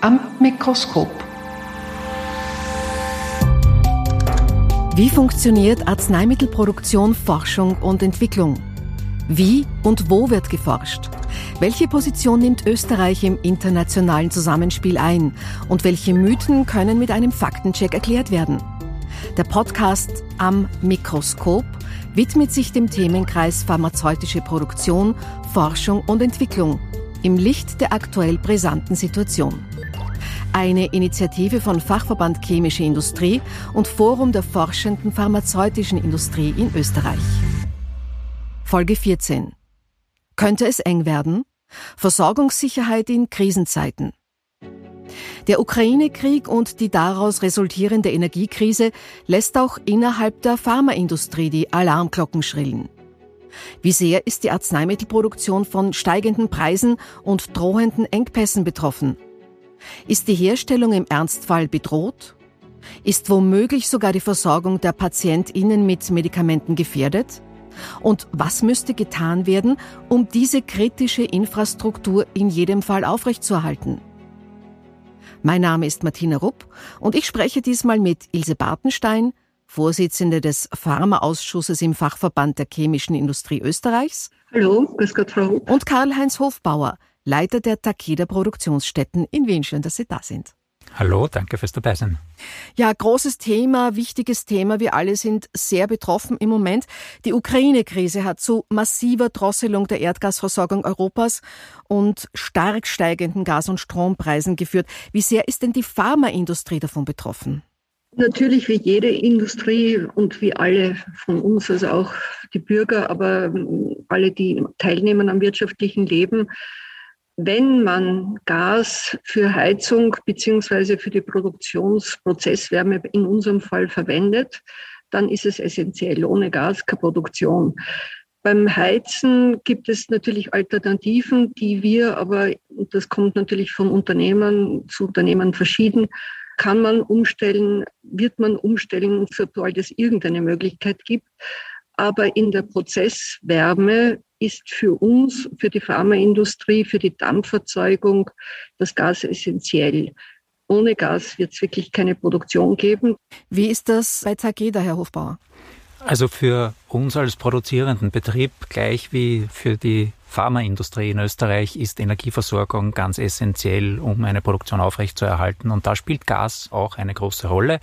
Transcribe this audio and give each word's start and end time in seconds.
am 0.00 0.20
Mikroskop. 0.38 1.10
Wie 4.94 5.10
funktioniert 5.10 5.88
Arzneimittelproduktion, 5.88 7.14
Forschung 7.14 7.76
und 7.78 8.02
Entwicklung? 8.02 8.54
Wie 9.28 9.66
und 9.82 10.08
wo 10.08 10.30
wird 10.30 10.50
geforscht? 10.50 11.10
Welche 11.58 11.88
Position 11.88 12.38
nimmt 12.38 12.66
Österreich 12.66 13.24
im 13.24 13.38
internationalen 13.42 14.30
Zusammenspiel 14.30 14.98
ein? 14.98 15.34
Und 15.68 15.82
welche 15.82 16.14
Mythen 16.14 16.64
können 16.64 16.98
mit 16.98 17.10
einem 17.10 17.32
Faktencheck 17.32 17.92
erklärt 17.92 18.30
werden? 18.30 18.62
Der 19.36 19.44
Podcast 19.44 20.22
Am 20.38 20.68
Mikroskop 20.80 21.64
widmet 22.14 22.52
sich 22.52 22.70
dem 22.70 22.88
Themenkreis 22.88 23.64
pharmazeutische 23.64 24.42
Produktion, 24.42 25.16
Forschung 25.52 26.02
und 26.06 26.22
Entwicklung 26.22 26.78
im 27.22 27.36
Licht 27.36 27.80
der 27.80 27.92
aktuell 27.92 28.38
brisanten 28.38 28.94
Situation. 28.94 29.67
Eine 30.58 30.86
Initiative 30.86 31.60
von 31.60 31.80
Fachverband 31.80 32.44
Chemische 32.44 32.82
Industrie 32.82 33.40
und 33.74 33.86
Forum 33.86 34.32
der 34.32 34.42
forschenden 34.42 35.12
pharmazeutischen 35.12 35.98
Industrie 35.98 36.52
in 36.56 36.74
Österreich. 36.74 37.20
Folge 38.64 38.96
14. 38.96 39.52
Könnte 40.34 40.66
es 40.66 40.80
eng 40.80 41.06
werden? 41.06 41.44
Versorgungssicherheit 41.96 43.08
in 43.08 43.30
Krisenzeiten. 43.30 44.10
Der 45.46 45.60
Ukraine-Krieg 45.60 46.48
und 46.48 46.80
die 46.80 46.88
daraus 46.88 47.42
resultierende 47.42 48.10
Energiekrise 48.10 48.90
lässt 49.28 49.56
auch 49.56 49.78
innerhalb 49.84 50.42
der 50.42 50.56
Pharmaindustrie 50.56 51.50
die 51.50 51.72
Alarmglocken 51.72 52.42
schrillen. 52.42 52.88
Wie 53.80 53.92
sehr 53.92 54.26
ist 54.26 54.42
die 54.42 54.50
Arzneimittelproduktion 54.50 55.64
von 55.64 55.92
steigenden 55.92 56.48
Preisen 56.48 56.96
und 57.22 57.56
drohenden 57.56 58.06
Engpässen 58.06 58.64
betroffen? 58.64 59.16
Ist 60.06 60.28
die 60.28 60.34
Herstellung 60.34 60.92
im 60.92 61.06
Ernstfall 61.08 61.68
bedroht? 61.68 62.34
Ist 63.04 63.30
womöglich 63.30 63.88
sogar 63.88 64.12
die 64.12 64.20
Versorgung 64.20 64.80
der 64.80 64.92
PatientInnen 64.92 65.86
mit 65.86 66.10
Medikamenten 66.10 66.74
gefährdet? 66.74 67.42
Und 68.00 68.26
was 68.32 68.62
müsste 68.62 68.94
getan 68.94 69.46
werden, 69.46 69.76
um 70.08 70.28
diese 70.28 70.62
kritische 70.62 71.22
Infrastruktur 71.22 72.26
in 72.34 72.48
jedem 72.48 72.82
Fall 72.82 73.04
aufrechtzuerhalten? 73.04 74.00
Mein 75.42 75.60
Name 75.60 75.86
ist 75.86 76.02
Martina 76.02 76.36
Rupp 76.36 76.66
und 76.98 77.14
ich 77.14 77.26
spreche 77.26 77.62
diesmal 77.62 78.00
mit 78.00 78.24
Ilse 78.32 78.56
Bartenstein, 78.56 79.32
Vorsitzende 79.66 80.40
des 80.40 80.68
Pharmaausschusses 80.72 81.82
im 81.82 81.94
Fachverband 81.94 82.58
der 82.58 82.66
Chemischen 82.72 83.14
Industrie 83.14 83.60
Österreichs. 83.60 84.30
Hallo, 84.52 84.86
grüß 84.96 85.14
Gott, 85.14 85.30
Frau 85.30 85.44
Rupp. 85.44 85.70
Und 85.70 85.84
Karl-Heinz 85.84 86.40
Hofbauer, 86.40 86.96
Leiter 87.28 87.60
der 87.60 87.82
Takeda 87.82 88.24
Produktionsstätten 88.24 89.26
in 89.30 89.46
Wien. 89.46 89.62
Schön, 89.62 89.82
dass 89.82 89.96
Sie 89.96 90.06
da 90.06 90.20
sind. 90.22 90.54
Hallo, 90.94 91.28
danke 91.28 91.58
fürs 91.58 91.72
Dabeisein. 91.72 92.16
Ja, 92.74 92.90
großes 92.90 93.36
Thema, 93.36 93.96
wichtiges 93.96 94.46
Thema. 94.46 94.80
Wir 94.80 94.94
alle 94.94 95.14
sind 95.14 95.50
sehr 95.54 95.86
betroffen 95.86 96.38
im 96.40 96.48
Moment. 96.48 96.86
Die 97.26 97.34
Ukraine-Krise 97.34 98.24
hat 98.24 98.40
zu 98.40 98.64
massiver 98.70 99.28
Drosselung 99.28 99.86
der 99.86 100.00
Erdgasversorgung 100.00 100.86
Europas 100.86 101.42
und 101.86 102.28
stark 102.32 102.86
steigenden 102.86 103.44
Gas- 103.44 103.68
und 103.68 103.78
Strompreisen 103.78 104.56
geführt. 104.56 104.86
Wie 105.12 105.20
sehr 105.20 105.46
ist 105.48 105.60
denn 105.60 105.74
die 105.74 105.82
Pharmaindustrie 105.82 106.80
davon 106.80 107.04
betroffen? 107.04 107.62
Natürlich 108.16 108.68
wie 108.68 108.80
jede 108.80 109.10
Industrie 109.10 109.98
und 110.14 110.40
wie 110.40 110.56
alle 110.56 110.96
von 111.26 111.42
uns, 111.42 111.70
also 111.70 111.88
auch 111.88 112.14
die 112.54 112.58
Bürger, 112.58 113.10
aber 113.10 113.52
alle, 114.08 114.32
die 114.32 114.64
teilnehmen 114.78 115.28
am 115.28 115.42
wirtschaftlichen 115.42 116.06
Leben, 116.06 116.48
wenn 117.40 117.84
man 117.84 118.40
Gas 118.46 119.16
für 119.22 119.54
Heizung 119.54 120.16
beziehungsweise 120.26 120.98
für 120.98 121.10
die 121.10 121.20
Produktionsprozesswärme 121.20 123.00
in 123.12 123.26
unserem 123.26 123.60
Fall 123.60 123.88
verwendet, 123.88 124.60
dann 125.10 125.28
ist 125.28 125.46
es 125.46 125.60
essentiell. 125.60 126.24
Ohne 126.24 126.50
Gas 126.50 126.84
keine 126.84 126.98
Produktion. 126.98 127.76
Beim 128.42 128.74
Heizen 128.74 129.60
gibt 129.62 129.88
es 129.88 130.08
natürlich 130.08 130.52
Alternativen, 130.52 131.54
die 131.54 131.80
wir 131.82 132.16
aber, 132.16 132.54
das 132.90 133.08
kommt 133.08 133.36
natürlich 133.36 133.70
von 133.70 133.88
Unternehmen 133.88 134.88
zu 134.88 135.06
Unternehmen 135.06 135.54
verschieden, 135.54 136.08
kann 136.56 136.80
man 136.80 137.02
umstellen, 137.02 137.84
wird 138.02 138.40
man 138.40 138.56
umstellen, 138.56 139.26
sobald 139.32 139.78
es 139.78 139.92
irgendeine 139.96 140.42
Möglichkeit 140.42 141.04
gibt. 141.04 141.28
Aber 141.96 142.34
in 142.36 142.50
der 142.50 142.62
Prozesswärme 142.62 144.18
ist 144.38 144.68
für 144.70 144.94
uns, 145.00 145.48
für 145.58 145.70
die 145.70 145.80
Pharmaindustrie, 145.80 146.84
für 146.84 146.98
die 146.98 147.16
Dampferzeugung 147.16 148.30
das 148.78 148.94
Gas 148.94 149.24
essentiell. 149.24 150.14
Ohne 150.68 150.94
Gas 150.94 151.38
wird 151.38 151.52
es 151.52 151.62
wirklich 151.62 151.92
keine 151.92 152.14
Produktion 152.14 152.76
geben. 152.76 153.16
Wie 153.50 153.68
ist 153.68 153.88
das 153.88 154.22
bei 154.24 154.34
Takeda, 154.34 154.80
Herr 154.80 154.96
Hofbauer? 154.96 155.38
Also 156.00 156.28
für 156.28 156.74
uns 156.88 157.16
als 157.16 157.36
produzierenden 157.36 158.10
Betrieb, 158.10 158.52
gleich 158.68 159.12
wie 159.12 159.48
für 159.50 159.76
die 159.76 160.12
Pharmaindustrie 160.28 161.10
in 161.10 161.18
Österreich, 161.18 161.74
ist 161.74 161.98
Energieversorgung 161.98 162.92
ganz 162.92 163.18
essentiell, 163.18 163.98
um 163.98 164.24
eine 164.24 164.42
Produktion 164.42 164.80
aufrechtzuerhalten. 164.80 165.70
Und 165.70 165.86
da 165.86 165.96
spielt 165.96 166.26
Gas 166.26 166.68
auch 166.70 166.98
eine 166.98 167.14
große 167.14 167.48
Rolle 167.48 167.80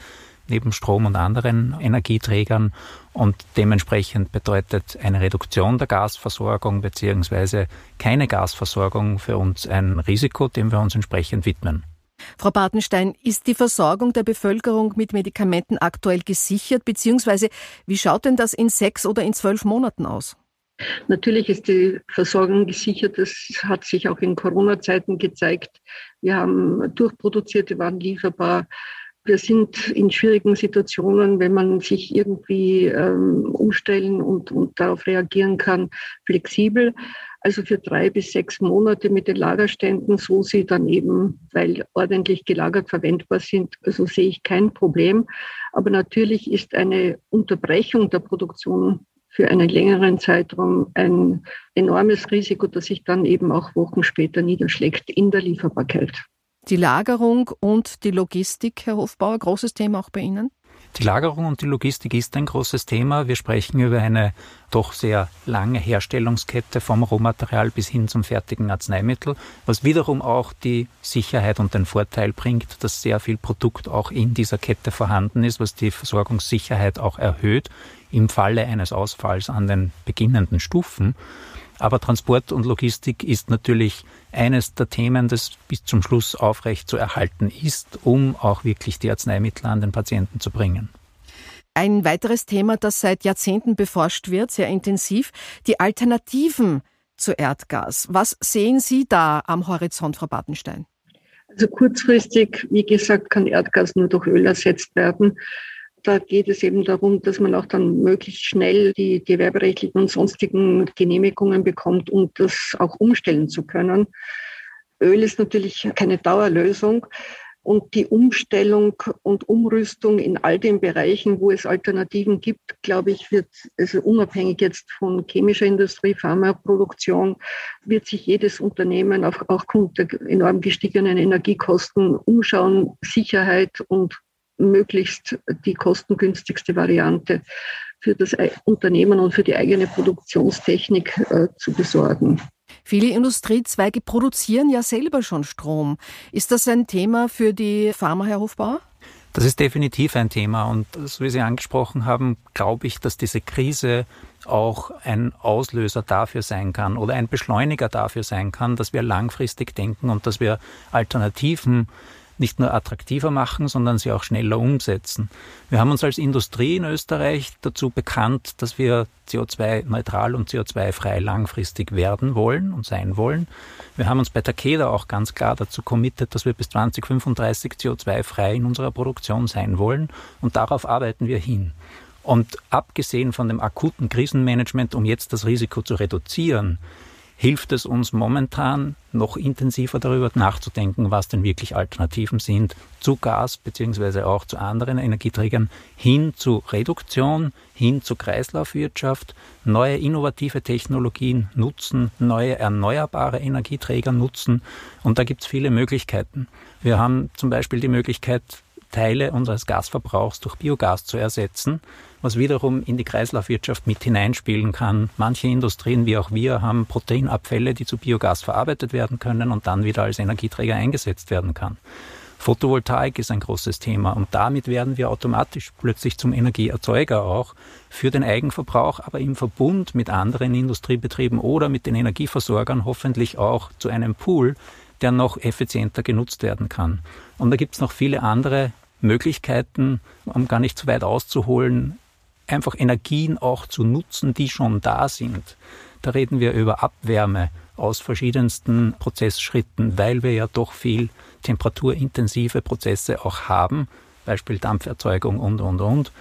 neben 0.50 0.72
Strom 0.72 1.06
und 1.06 1.16
anderen 1.16 1.75
Energieträgern. 1.79 2.73
Und 3.13 3.35
dementsprechend 3.57 4.31
bedeutet 4.31 4.97
eine 5.01 5.22
Reduktion 5.22 5.78
der 5.78 5.88
Gasversorgung 5.88 6.81
beziehungsweise 6.81 7.67
keine 7.97 8.28
Gasversorgung 8.28 9.19
für 9.19 9.38
uns 9.38 9.67
ein 9.67 10.00
Risiko, 10.00 10.47
dem 10.47 10.72
wir 10.72 10.79
uns 10.79 10.95
entsprechend 10.95 11.45
widmen. 11.45 11.83
Frau 12.38 12.51
Bartenstein, 12.51 13.13
ist 13.23 13.47
die 13.47 13.56
Versorgung 13.56 14.13
der 14.13 14.23
Bevölkerung 14.23 14.94
mit 14.95 15.13
Medikamenten 15.13 15.78
aktuell 15.78 16.22
gesichert, 16.22 16.85
beziehungsweise 16.85 17.50
wie 17.85 17.97
schaut 17.97 18.25
denn 18.25 18.35
das 18.35 18.53
in 18.53 18.69
sechs 18.69 19.06
oder 19.06 19.23
in 19.23 19.33
zwölf 19.33 19.66
Monaten 19.66 20.06
aus? 20.06 20.38
Natürlich 21.07 21.47
ist 21.50 21.67
die 21.67 22.00
Versorgung 22.07 22.66
gesichert. 22.66 23.17
Das 23.17 23.31
hat 23.63 23.85
sich 23.85 24.09
auch 24.09 24.19
in 24.19 24.35
Corona-Zeiten 24.35 25.17
gezeigt. 25.17 25.81
Wir 26.22 26.35
haben 26.35 26.94
durchproduzierte 26.95 27.79
Waren 27.79 28.00
lieferbar. 28.00 28.67
Wir 29.25 29.40
sind 29.40 29.88
in 29.90 30.12
schwierigen 30.12 30.56
Situationen, 30.56 31.40
wenn 31.40 31.53
man 31.53 31.80
sich 31.80 32.16
irgendwie 32.16 32.86
ähm, 32.86 33.46
umstellen 33.53 34.22
und, 34.22 34.52
und 34.52 34.80
darauf 34.80 35.08
reagieren 35.08 35.58
kann, 35.58 35.90
flexibel. 36.28 36.94
Also 37.41 37.63
für 37.63 37.80
drei 37.80 38.12
bis 38.12 38.31
sechs 38.31 38.62
Monate 38.62 39.09
mit 39.09 39.28
den 39.28 39.36
Lagerständen, 39.36 40.18
so 40.18 40.44
sie 40.44 40.66
dann 40.66 40.88
eben, 40.88 41.47
weil 41.53 41.86
ordentlich 41.94 42.46
gelagert 42.46 42.90
verwendbar 42.90 43.40
sind, 43.40 43.75
also 43.84 44.06
sehe 44.06 44.30
ich 44.30 44.44
kein 44.44 44.74
Problem. 44.74 45.25
Aber 45.72 45.90
natürlich 45.90 46.52
ist 46.52 46.75
eine 46.75 47.18
Unterbrechung 47.30 48.12
der 48.12 48.19
Produktion 48.19 49.07
für 49.30 49.50
einen 49.50 49.69
längeren 49.69 50.18
Zeitraum 50.19 50.92
ein 50.94 51.44
enormes 51.74 52.31
Risiko, 52.31 52.68
das 52.68 52.86
sich 52.86 53.03
dann 53.03 53.25
eben 53.25 53.52
auch 53.52 53.75
Wochen 53.75 54.03
später 54.03 54.42
niederschlägt 54.42 55.09
in 55.09 55.30
der 55.30 55.42
Lieferbarkeit. 55.42 56.13
Die 56.67 56.77
Lagerung 56.77 57.51
und 57.59 58.03
die 58.03 58.09
Logistik, 58.09 58.87
Herr 58.87 58.97
Hofbauer, 58.97 59.37
großes 59.37 59.75
Thema 59.75 59.99
auch 59.99 60.09
bei 60.09 60.21
Ihnen? 60.21 60.49
Die 60.97 61.03
Lagerung 61.03 61.45
und 61.45 61.61
die 61.61 61.67
Logistik 61.67 62.15
ist 62.15 62.35
ein 62.35 62.47
großes 62.47 62.87
Thema. 62.87 63.27
Wir 63.27 63.35
sprechen 63.35 63.79
über 63.79 64.01
eine 64.01 64.33
doch 64.71 64.91
sehr 64.93 65.29
lange 65.45 65.77
Herstellungskette 65.77 66.81
vom 66.81 67.03
Rohmaterial 67.03 67.69
bis 67.69 67.87
hin 67.87 68.07
zum 68.07 68.23
fertigen 68.23 68.71
Arzneimittel, 68.71 69.35
was 69.67 69.83
wiederum 69.83 70.23
auch 70.23 70.53
die 70.53 70.87
Sicherheit 71.03 71.59
und 71.59 71.75
den 71.75 71.85
Vorteil 71.85 72.33
bringt, 72.33 72.83
dass 72.83 73.03
sehr 73.03 73.19
viel 73.19 73.37
Produkt 73.37 73.87
auch 73.87 74.09
in 74.09 74.33
dieser 74.33 74.57
Kette 74.57 74.89
vorhanden 74.89 75.43
ist, 75.43 75.59
was 75.59 75.75
die 75.75 75.91
Versorgungssicherheit 75.91 76.97
auch 76.97 77.19
erhöht 77.19 77.69
im 78.11 78.27
Falle 78.27 78.65
eines 78.65 78.91
Ausfalls 78.91 79.51
an 79.51 79.67
den 79.67 79.91
beginnenden 80.05 80.59
Stufen. 80.59 81.13
Aber 81.80 82.00
Transport 82.00 82.52
und 82.52 82.66
Logistik 82.66 83.24
ist 83.24 83.50
natürlich 83.50 84.06
eines 84.31 84.74
der 84.74 84.89
Themen, 84.89 85.27
das 85.27 85.51
bis 85.68 85.83
zum 85.83 86.01
Schluss 86.01 86.36
aufrecht 86.36 86.89
zu 86.89 86.98
erhalten 86.98 87.50
ist, 87.50 88.00
um 88.04 88.36
auch 88.36 88.63
wirklich 88.63 89.00
die 89.00 89.10
Arzneimittel 89.10 89.66
an 89.66 89.81
den 89.81 89.92
Patienten 89.92 90.39
zu 90.39 90.51
bringen. 90.51 90.89
Ein 91.74 92.06
weiteres 92.06 92.45
Thema, 92.45 92.77
das 92.77 93.01
seit 93.01 93.25
Jahrzehnten 93.25 93.75
beforscht 93.75 94.30
wird, 94.30 94.50
sehr 94.50 94.69
intensiv, 94.69 95.31
die 95.68 95.80
Alternativen 95.80 96.81
zu 97.18 97.33
Erdgas. 97.33 98.07
Was 98.10 98.38
sehen 98.39 98.80
Sie 98.80 99.06
da 99.07 99.42
am 99.45 99.68
Horizont, 99.68 100.16
Frau 100.16 100.28
Bartenstein? 100.28 100.86
Also 101.50 101.68
kurzfristig, 101.68 102.68
wie 102.69 102.86
gesagt, 102.86 103.30
kann 103.30 103.48
Erdgas 103.48 103.95
nur 103.95 104.07
durch 104.07 104.28
Öl 104.28 104.45
ersetzt 104.45 104.95
werden. 104.95 105.38
Da 106.06 106.19
geht 106.19 106.48
es 106.50 106.62
eben 106.62 106.84
darum, 106.84 107.19
dass 107.24 107.40
man 107.40 107.56
auch 107.56 107.66
dann 107.66 108.04
möglichst 108.04 108.46
schnell 108.46 108.94
die 108.94 109.24
gewerberechtlichen 109.24 110.02
und 110.02 110.12
sonstigen 110.12 110.86
Genehmigungen 110.96 111.63
bekommt, 111.63 112.12
um 112.12 112.30
das 112.36 112.75
auch 112.78 112.96
umstellen 113.00 113.50
zu 113.50 113.63
können. 113.63 114.06
Öl 115.02 115.24
ist 115.24 115.40
natürlich 115.40 115.90
keine 115.96 116.19
Dauerlösung. 116.19 117.07
Und 117.63 117.96
die 117.96 118.06
Umstellung 118.06 118.94
und 119.24 119.50
Umrüstung 119.50 120.19
in 120.19 120.38
all 120.38 120.60
den 120.60 120.80
Bereichen, 120.80 121.42
wo 121.42 121.50
es 121.50 121.66
Alternativen 121.66 122.40
gibt, 122.40 122.80
glaube 122.84 123.10
ich, 123.10 123.31
wird, 123.31 123.48
also 123.75 124.02
unabhängig 124.02 124.62
jetzt 124.62 124.92
von 124.92 125.25
chemischer 125.28 125.66
Industrie, 125.66 126.13
Pharmaproduktion, 126.13 127.38
wird 127.84 128.06
sich 128.06 128.28
jedes 128.28 128.60
Unternehmen 128.60 129.25
auch, 129.25 129.42
aufgrund 129.48 129.98
der 129.98 130.07
enorm 130.30 130.62
gestiegenen 130.62 131.18
Energiekosten 131.18 132.16
umschauen, 132.16 132.96
Sicherheit 133.02 133.81
und 133.88 134.22
möglichst 134.57 135.38
die 135.66 135.74
kostengünstigste 135.74 136.75
Variante 136.75 137.42
für 138.00 138.16
das 138.16 138.36
Unternehmen 138.66 139.19
und 139.19 139.34
für 139.34 139.44
die 139.44 139.56
eigene 139.56 139.88
Produktionstechnik 139.88 141.18
äh, 141.30 141.48
zu 141.57 141.74
besorgen. 141.74 142.42
Viele 142.84 143.10
Industriezweige 143.10 144.02
produzieren 144.02 144.69
ja 144.69 144.84
selber 144.84 145.24
schon 145.24 145.44
Strom. 145.44 145.98
Ist 146.31 146.52
das 146.52 146.68
ein 146.68 146.86
Thema 146.86 147.30
für 147.30 147.54
die 147.54 147.94
Pharma, 147.94 148.25
Herr 148.25 148.40
Hofbauer? 148.40 148.80
Das 149.34 149.44
ist 149.44 149.60
definitiv 149.60 150.16
ein 150.16 150.30
Thema 150.30 150.63
und 150.63 150.88
so 151.06 151.24
wie 151.24 151.30
Sie 151.30 151.42
angesprochen 151.42 152.06
haben, 152.06 152.38
glaube 152.54 152.88
ich, 152.88 153.00
dass 153.00 153.18
diese 153.18 153.42
Krise 153.42 154.06
auch 154.46 154.92
ein 155.04 155.34
Auslöser 155.42 156.04
dafür 156.04 156.42
sein 156.42 156.72
kann 156.72 156.96
oder 156.96 157.16
ein 157.16 157.28
Beschleuniger 157.28 157.90
dafür 157.90 158.24
sein 158.24 158.54
kann, 158.54 158.78
dass 158.78 158.94
wir 158.94 159.02
langfristig 159.02 159.75
denken 159.75 160.10
und 160.10 160.25
dass 160.25 160.40
wir 160.40 160.60
Alternativen 160.92 161.90
nicht 162.37 162.59
nur 162.59 162.73
attraktiver 162.73 163.31
machen, 163.31 163.67
sondern 163.67 163.97
sie 163.97 164.11
auch 164.11 164.23
schneller 164.23 164.59
umsetzen. 164.59 165.29
Wir 165.69 165.79
haben 165.79 165.91
uns 165.91 166.03
als 166.03 166.17
Industrie 166.17 166.75
in 166.75 166.83
Österreich 166.83 167.53
dazu 167.61 167.89
bekannt, 167.89 168.61
dass 168.61 168.77
wir 168.77 169.07
CO2-neutral 169.29 170.35
und 170.35 170.49
CO2-frei 170.49 171.19
langfristig 171.19 171.93
werden 171.93 172.35
wollen 172.35 172.73
und 172.73 172.85
sein 172.85 173.17
wollen. 173.17 173.47
Wir 173.95 174.07
haben 174.07 174.19
uns 174.19 174.29
bei 174.29 174.41
Takeda 174.41 174.89
auch 174.89 175.07
ganz 175.07 175.33
klar 175.33 175.55
dazu 175.55 175.81
committed, 175.81 176.35
dass 176.35 176.45
wir 176.45 176.53
bis 176.53 176.69
2035 176.69 177.73
CO2-frei 177.73 178.55
in 178.55 178.65
unserer 178.65 178.91
Produktion 178.91 179.47
sein 179.47 179.77
wollen 179.77 180.09
und 180.41 180.55
darauf 180.55 180.87
arbeiten 180.87 181.27
wir 181.27 181.39
hin. 181.39 181.71
Und 182.21 182.57
abgesehen 182.71 183.33
von 183.33 183.47
dem 183.47 183.59
akuten 183.59 184.09
Krisenmanagement, 184.09 184.95
um 184.95 185.05
jetzt 185.05 185.31
das 185.31 185.45
Risiko 185.45 185.83
zu 185.83 185.95
reduzieren, 185.95 186.79
hilft 187.37 187.71
es 187.73 187.85
uns 187.85 188.13
momentan 188.13 188.95
noch 189.11 189.37
intensiver 189.37 189.99
darüber 189.99 190.31
nachzudenken, 190.35 191.11
was 191.11 191.27
denn 191.27 191.43
wirklich 191.43 191.75
Alternativen 191.75 192.39
sind 192.39 192.75
zu 192.99 193.17
Gas 193.17 193.57
beziehungsweise 193.57 194.25
auch 194.25 194.45
zu 194.45 194.57
anderen 194.57 194.97
Energieträgern 194.97 195.69
hin 195.95 196.33
zu 196.35 196.63
Reduktion, 196.69 197.53
hin 197.73 198.01
zu 198.01 198.15
Kreislaufwirtschaft, 198.15 199.35
neue 199.63 199.97
innovative 199.97 200.61
Technologien 200.61 201.49
nutzen, 201.55 202.11
neue 202.19 202.57
erneuerbare 202.57 203.39
Energieträger 203.39 204.11
nutzen 204.11 204.61
und 205.03 205.19
da 205.19 205.23
gibt 205.23 205.41
es 205.41 205.47
viele 205.47 205.69
Möglichkeiten. 205.69 206.47
Wir 206.81 206.97
haben 206.99 207.29
zum 207.35 207.49
Beispiel 207.49 207.79
die 207.79 207.87
Möglichkeit, 207.87 208.43
Teile 208.91 209.31
unseres 209.31 209.65
Gasverbrauchs 209.65 210.39
durch 210.39 210.55
Biogas 210.55 211.03
zu 211.03 211.17
ersetzen 211.17 211.81
was 212.25 212.38
wiederum 212.38 212.81
in 212.83 212.98
die 212.98 213.04
Kreislaufwirtschaft 213.04 213.86
mit 213.86 214.04
hineinspielen 214.04 214.72
kann. 214.72 215.12
Manche 215.16 215.48
Industrien, 215.48 216.07
wie 216.07 216.18
auch 216.18 216.31
wir, 216.31 216.62
haben 216.62 216.88
Proteinabfälle, 216.88 217.75
die 217.75 217.86
zu 217.86 217.98
Biogas 217.98 218.42
verarbeitet 218.42 218.94
werden 218.94 219.19
können 219.19 219.51
und 219.51 219.68
dann 219.68 219.83
wieder 219.83 220.04
als 220.04 220.18
Energieträger 220.18 220.75
eingesetzt 220.75 221.30
werden 221.30 221.54
kann. 221.54 221.77
Photovoltaik 222.39 223.19
ist 223.19 223.30
ein 223.30 223.39
großes 223.39 223.77
Thema 223.77 224.12
und 224.12 224.27
damit 224.31 224.68
werden 224.68 224.98
wir 224.98 225.10
automatisch 225.10 225.72
plötzlich 225.80 226.18
zum 226.18 226.33
Energieerzeuger 226.33 227.24
auch 227.24 227.54
für 227.89 228.10
den 228.10 228.24
Eigenverbrauch, 228.24 229.00
aber 229.00 229.19
im 229.19 229.36
Verbund 229.36 229.94
mit 229.94 230.10
anderen 230.10 230.54
Industriebetrieben 230.56 231.39
oder 231.39 231.69
mit 231.69 231.86
den 231.86 231.95
Energieversorgern 231.95 232.86
hoffentlich 232.86 233.38
auch 233.38 233.69
zu 233.78 233.89
einem 233.89 234.16
Pool, 234.16 234.56
der 235.01 235.12
noch 235.12 235.38
effizienter 235.38 236.01
genutzt 236.01 236.42
werden 236.42 236.69
kann. 236.69 237.00
Und 237.38 237.51
da 237.51 237.56
gibt 237.56 237.75
es 237.75 237.81
noch 237.81 237.92
viele 237.92 238.24
andere 238.24 238.74
Möglichkeiten, 239.01 240.01
um 240.25 240.48
gar 240.48 240.60
nicht 240.60 240.78
zu 240.80 240.88
weit 240.88 241.04
auszuholen, 241.04 242.00
einfach 242.47 242.75
Energien 242.77 243.38
auch 243.38 243.68
zu 243.68 243.83
nutzen, 243.83 244.33
die 244.33 244.50
schon 244.50 244.81
da 244.81 245.09
sind. 245.09 245.57
Da 246.01 246.12
reden 246.12 246.39
wir 246.39 246.53
über 246.53 246.83
Abwärme 246.83 247.50
aus 247.75 248.00
verschiedensten 248.00 248.94
Prozessschritten, 249.00 249.97
weil 249.97 250.24
wir 250.24 250.33
ja 250.33 250.47
doch 250.51 250.71
viel 250.71 251.09
temperaturintensive 251.42 252.62
Prozesse 252.62 253.25
auch 253.25 253.42
haben, 253.42 253.88
Beispiel 254.25 254.59
Dampferzeugung 254.59 255.39
und, 255.39 255.62
und, 255.62 255.81
und, 255.81 256.12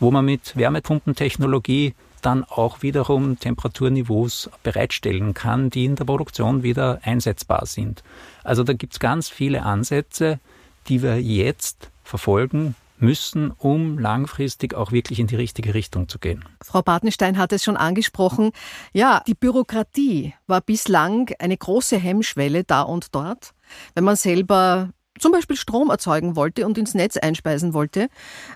wo 0.00 0.10
man 0.10 0.24
mit 0.24 0.56
Wärmepumpentechnologie 0.56 1.94
dann 2.22 2.44
auch 2.44 2.82
wiederum 2.82 3.38
Temperaturniveaus 3.38 4.50
bereitstellen 4.62 5.34
kann, 5.34 5.70
die 5.70 5.84
in 5.84 5.96
der 5.96 6.04
Produktion 6.04 6.62
wieder 6.62 7.00
einsetzbar 7.02 7.66
sind. 7.66 8.02
Also 8.44 8.62
da 8.62 8.72
gibt 8.72 8.94
es 8.94 9.00
ganz 9.00 9.28
viele 9.28 9.62
Ansätze, 9.62 10.38
die 10.88 11.02
wir 11.02 11.20
jetzt 11.20 11.90
verfolgen, 12.04 12.74
müssen, 13.02 13.50
um 13.50 13.98
langfristig 13.98 14.74
auch 14.74 14.92
wirklich 14.92 15.18
in 15.18 15.26
die 15.26 15.36
richtige 15.36 15.74
Richtung 15.74 16.08
zu 16.08 16.18
gehen. 16.18 16.44
Frau 16.62 16.82
Bartenstein 16.82 17.36
hat 17.36 17.52
es 17.52 17.64
schon 17.64 17.76
angesprochen. 17.76 18.52
Ja, 18.92 19.22
die 19.26 19.34
Bürokratie 19.34 20.34
war 20.46 20.60
bislang 20.60 21.30
eine 21.38 21.56
große 21.56 21.98
Hemmschwelle 21.98 22.64
da 22.64 22.82
und 22.82 23.14
dort. 23.14 23.52
Wenn 23.94 24.04
man 24.04 24.16
selber 24.16 24.90
zum 25.18 25.32
Beispiel 25.32 25.56
Strom 25.56 25.90
erzeugen 25.90 26.36
wollte 26.36 26.66
und 26.66 26.78
ins 26.78 26.94
Netz 26.94 27.16
einspeisen 27.16 27.74
wollte. 27.74 28.08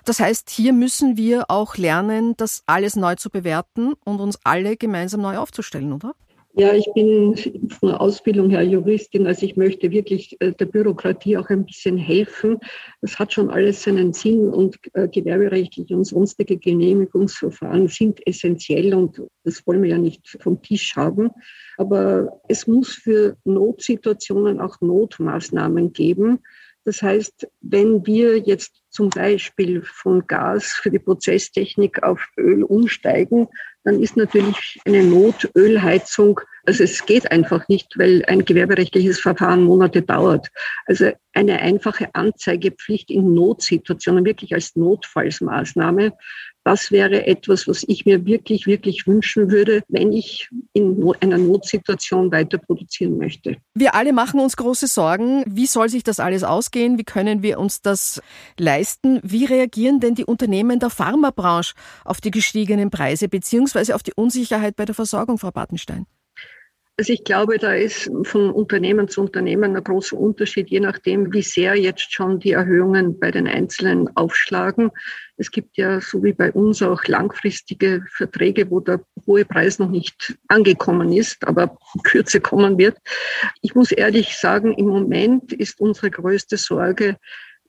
Das 0.05 0.19
heißt, 0.19 0.49
hier 0.49 0.73
müssen 0.73 1.15
wir 1.15 1.49
auch 1.49 1.77
lernen, 1.77 2.35
das 2.35 2.63
alles 2.65 2.95
neu 2.95 3.15
zu 3.15 3.29
bewerten 3.29 3.93
und 4.03 4.19
uns 4.19 4.39
alle 4.43 4.75
gemeinsam 4.75 5.21
neu 5.21 5.37
aufzustellen, 5.37 5.93
oder? 5.93 6.13
Ja, 6.59 6.73
ich 6.73 6.91
bin 6.95 7.37
von 7.69 7.89
der 7.89 8.01
Ausbildung 8.01 8.49
her 8.49 8.63
Juristin, 8.63 9.27
also 9.27 9.45
ich 9.45 9.57
möchte 9.57 9.91
wirklich 9.91 10.35
äh, 10.41 10.53
der 10.53 10.65
Bürokratie 10.65 11.37
auch 11.37 11.47
ein 11.49 11.67
bisschen 11.67 11.99
helfen. 11.99 12.57
Das 12.99 13.19
hat 13.19 13.31
schon 13.31 13.51
alles 13.51 13.83
seinen 13.83 14.11
Sinn 14.11 14.49
und 14.49 14.79
äh, 14.93 15.07
gewerberechtliche 15.07 15.95
und 15.95 16.05
sonstige 16.05 16.57
Genehmigungsverfahren 16.57 17.87
sind 17.89 18.25
essentiell 18.25 18.95
und 18.95 19.21
das 19.43 19.67
wollen 19.67 19.83
wir 19.83 19.91
ja 19.91 19.97
nicht 19.99 20.35
vom 20.41 20.59
Tisch 20.63 20.95
haben. 20.95 21.29
Aber 21.77 22.41
es 22.47 22.65
muss 22.65 22.95
für 22.95 23.37
Notsituationen 23.43 24.59
auch 24.59 24.81
Notmaßnahmen 24.81 25.93
geben. 25.93 26.39
Das 26.85 27.03
heißt, 27.03 27.47
wenn 27.61 28.03
wir 28.07 28.37
jetzt 28.39 28.81
zum 28.89 29.09
Beispiel 29.09 29.83
von 29.83 30.25
Gas 30.25 30.79
für 30.81 30.89
die 30.89 30.99
Prozesstechnik 30.99 32.01
auf 32.01 32.25
Öl 32.37 32.63
umsteigen, 32.63 33.47
dann 33.87 34.03
ist 34.03 34.17
natürlich 34.17 34.81
eine 34.83 35.01
Notölheizung, 35.01 36.41
also 36.65 36.83
es 36.83 37.05
geht 37.05 37.31
einfach 37.31 37.69
nicht, 37.69 37.97
weil 37.97 38.25
ein 38.27 38.43
gewerberechtliches 38.43 39.21
Verfahren 39.21 39.63
Monate 39.63 40.01
dauert. 40.01 40.49
Also 40.87 41.11
eine 41.33 41.61
einfache 41.61 42.13
Anzeigepflicht 42.13 43.09
in 43.09 43.33
Notsituationen, 43.33 44.25
wirklich 44.25 44.53
als 44.53 44.75
Notfallsmaßnahme, 44.75 46.11
das 46.67 46.91
wäre 46.91 47.25
etwas, 47.25 47.65
was 47.69 47.85
ich 47.87 48.05
mir 48.05 48.25
wirklich, 48.25 48.67
wirklich 48.67 49.07
wünschen 49.07 49.49
würde, 49.49 49.83
wenn 49.87 50.11
ich 50.11 50.49
in 50.73 51.01
einer 51.21 51.37
Notsituation 51.37 52.29
weiter 52.29 52.57
produzieren 52.57 53.17
möchte. 53.17 53.55
Wir 53.73 53.95
alle 53.95 54.11
machen 54.11 54.41
uns 54.41 54.57
große 54.57 54.87
Sorgen. 54.87 55.45
Wie 55.47 55.65
soll 55.65 55.87
sich 55.87 56.03
das 56.03 56.19
alles 56.19 56.43
ausgehen? 56.43 56.97
Wie 56.97 57.05
können 57.05 57.41
wir 57.41 57.57
uns 57.57 57.81
das 57.81 58.21
leisten? 58.59 59.21
Wie 59.23 59.45
reagieren 59.45 60.01
denn 60.01 60.15
die 60.15 60.25
Unternehmen 60.25 60.79
der 60.79 60.89
Pharmabranche 60.89 61.73
auf 62.03 62.19
die 62.19 62.31
gestiegenen 62.31 62.89
Preise 62.89 63.29
beziehungsweise 63.29 63.95
auf 63.95 64.03
die 64.03 64.13
Unsicherheit 64.13 64.75
bei 64.75 64.83
der 64.83 64.95
Versorgung, 64.95 65.37
Frau 65.37 65.51
Bartenstein? 65.51 66.05
Also 66.99 67.13
ich 67.13 67.23
glaube, 67.23 67.59
da 67.59 67.73
ist 67.73 68.09
von 68.23 68.49
Unternehmen 68.49 69.07
zu 69.07 69.21
Unternehmen 69.21 69.75
ein 69.75 69.83
großer 69.83 70.17
Unterschied, 70.17 70.71
je 70.71 70.79
nachdem, 70.79 71.31
wie 71.31 71.43
sehr 71.43 71.75
jetzt 71.75 72.11
schon 72.11 72.39
die 72.39 72.53
Erhöhungen 72.53 73.19
bei 73.19 73.29
den 73.29 73.47
Einzelnen 73.47 74.09
aufschlagen. 74.17 74.89
Es 75.37 75.51
gibt 75.51 75.77
ja, 75.77 76.01
so 76.01 76.23
wie 76.23 76.33
bei 76.33 76.51
uns, 76.51 76.81
auch 76.81 77.03
langfristige 77.03 78.03
Verträge, 78.09 78.71
wo 78.71 78.79
der 78.79 79.01
hohe 79.27 79.45
Preis 79.45 79.77
noch 79.77 79.91
nicht 79.91 80.39
angekommen 80.47 81.13
ist, 81.13 81.47
aber 81.47 81.77
Kürze 82.03 82.41
kommen 82.41 82.79
wird. 82.79 82.97
Ich 83.61 83.75
muss 83.75 83.91
ehrlich 83.91 84.35
sagen, 84.35 84.73
im 84.73 84.87
Moment 84.87 85.53
ist 85.53 85.79
unsere 85.79 86.09
größte 86.09 86.57
Sorge, 86.57 87.17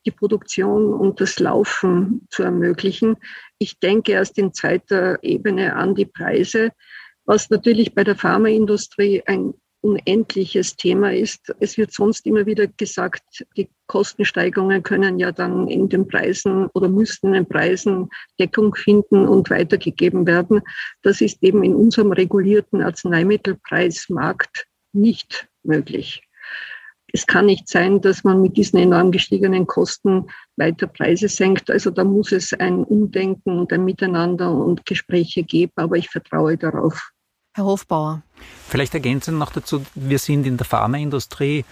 die 0.07 0.11
Produktion 0.11 0.91
und 0.91 1.21
das 1.21 1.37
Laufen 1.37 2.25
zu 2.31 2.41
ermöglichen. 2.41 3.15
Ich 3.59 3.77
denke 3.77 4.13
erst 4.13 4.39
in 4.39 4.55
zweiter 4.55 5.19
Ebene 5.21 5.75
an 5.75 5.93
die 5.93 6.07
Preise 6.07 6.71
was 7.29 7.51
natürlich 7.51 7.93
bei 7.93 8.03
der 8.03 8.15
Pharmaindustrie 8.15 9.21
ein 9.27 9.53
unendliches 9.81 10.75
Thema 10.75 11.13
ist. 11.13 11.53
Es 11.59 11.77
wird 11.77 11.93
sonst 11.93 12.25
immer 12.25 12.47
wieder 12.47 12.65
gesagt, 12.65 13.45
die 13.55 13.69
Kostensteigerungen 13.85 14.81
können 14.81 15.19
ja 15.19 15.31
dann 15.31 15.67
in 15.67 15.89
den 15.89 16.07
Preisen 16.07 16.65
oder 16.73 16.89
müssten 16.89 17.27
in 17.27 17.33
den 17.33 17.45
Preisen 17.47 18.09
Deckung 18.39 18.73
finden 18.73 19.27
und 19.27 19.51
weitergegeben 19.51 20.25
werden. 20.25 20.61
Das 21.03 21.21
ist 21.21 21.43
eben 21.43 21.63
in 21.63 21.75
unserem 21.75 22.11
regulierten 22.11 22.81
Arzneimittelpreismarkt 22.81 24.65
nicht 24.91 25.47
möglich. 25.61 26.23
Es 27.13 27.27
kann 27.27 27.45
nicht 27.45 27.69
sein, 27.69 28.01
dass 28.01 28.23
man 28.23 28.41
mit 28.41 28.57
diesen 28.57 28.79
enorm 28.79 29.11
gestiegenen 29.11 29.67
Kosten 29.67 30.25
weiter 30.55 30.87
Preise 30.87 31.27
senkt. 31.27 31.69
Also 31.69 31.91
da 31.91 32.03
muss 32.03 32.31
es 32.31 32.53
ein 32.53 32.83
Umdenken 32.83 33.59
und 33.59 33.71
ein 33.71 33.85
Miteinander 33.85 34.51
und 34.51 34.83
Gespräche 34.87 35.43
geben, 35.43 35.73
aber 35.75 35.95
ich 35.95 36.09
vertraue 36.09 36.57
darauf. 36.57 37.11
Herr 37.53 37.65
Hofbauer. 37.65 38.21
Vielleicht 38.67 38.93
ergänzen 38.93 39.37
noch 39.37 39.51
dazu, 39.51 39.85
wir 39.95 40.19
sind 40.19 40.45
in 40.45 40.57
der 40.57 40.65
Pharmaindustrie 40.65 41.65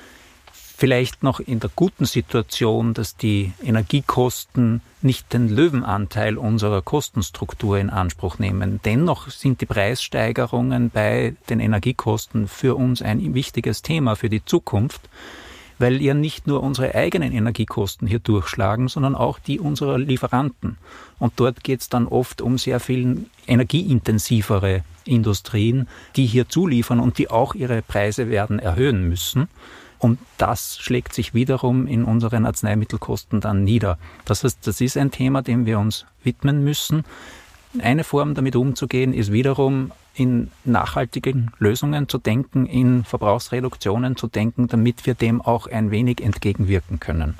vielleicht 0.77 1.23
noch 1.23 1.39
in 1.39 1.59
der 1.59 1.71
guten 1.75 2.05
Situation, 2.05 2.93
dass 2.93 3.17
die 3.17 3.51
Energiekosten 3.63 4.81
nicht 5.01 5.33
den 5.33 5.49
Löwenanteil 5.49 6.37
unserer 6.37 6.83
Kostenstruktur 6.83 7.79
in 7.79 7.89
Anspruch 7.89 8.37
nehmen. 8.37 8.79
Dennoch 8.85 9.29
sind 9.31 9.59
die 9.61 9.65
Preissteigerungen 9.65 10.91
bei 10.91 11.35
den 11.49 11.59
Energiekosten 11.59 12.47
für 12.47 12.75
uns 12.75 13.01
ein 13.01 13.33
wichtiges 13.33 13.81
Thema 13.81 14.15
für 14.15 14.29
die 14.29 14.45
Zukunft, 14.45 15.09
weil 15.79 16.01
ja 16.01 16.13
nicht 16.13 16.47
nur 16.47 16.63
unsere 16.63 16.95
eigenen 16.95 17.31
Energiekosten 17.31 18.07
hier 18.07 18.19
durchschlagen, 18.19 18.87
sondern 18.87 19.15
auch 19.15 19.39
die 19.39 19.59
unserer 19.59 19.97
Lieferanten. 19.97 20.77
Und 21.19 21.33
dort 21.37 21.63
geht 21.63 21.81
es 21.81 21.89
dann 21.89 22.07
oft 22.07 22.41
um 22.41 22.57
sehr 22.57 22.79
viel 22.79 23.25
energieintensivere 23.47 24.83
Industrien, 25.05 25.87
die 26.15 26.25
hier 26.25 26.49
zuliefern 26.49 26.99
und 26.99 27.17
die 27.17 27.29
auch 27.29 27.55
ihre 27.55 27.81
Preise 27.81 28.29
werden 28.29 28.59
erhöhen 28.59 29.07
müssen. 29.07 29.47
Und 29.99 30.19
das 30.37 30.77
schlägt 30.77 31.13
sich 31.13 31.33
wiederum 31.33 31.87
in 31.87 32.03
unseren 32.03 32.45
Arzneimittelkosten 32.45 33.41
dann 33.41 33.63
nieder. 33.63 33.97
Das 34.25 34.43
heißt, 34.43 34.67
das 34.67 34.79
ist 34.79 34.97
ein 34.97 35.11
Thema, 35.11 35.41
dem 35.41 35.65
wir 35.65 35.79
uns 35.79 36.05
widmen 36.23 36.63
müssen. 36.63 37.03
Eine 37.79 38.03
Form, 38.03 38.35
damit 38.35 38.55
umzugehen, 38.55 39.13
ist 39.13 39.31
wiederum 39.31 39.91
in 40.17 40.51
nachhaltigen 40.65 41.51
Lösungen 41.59 42.09
zu 42.09 42.17
denken, 42.17 42.65
in 42.65 43.03
Verbrauchsreduktionen 43.03 44.15
zu 44.15 44.27
denken, 44.27 44.67
damit 44.67 45.05
wir 45.05 45.13
dem 45.13 45.41
auch 45.41 45.67
ein 45.67 45.91
wenig 45.91 46.21
entgegenwirken 46.21 46.99
können. 46.99 47.37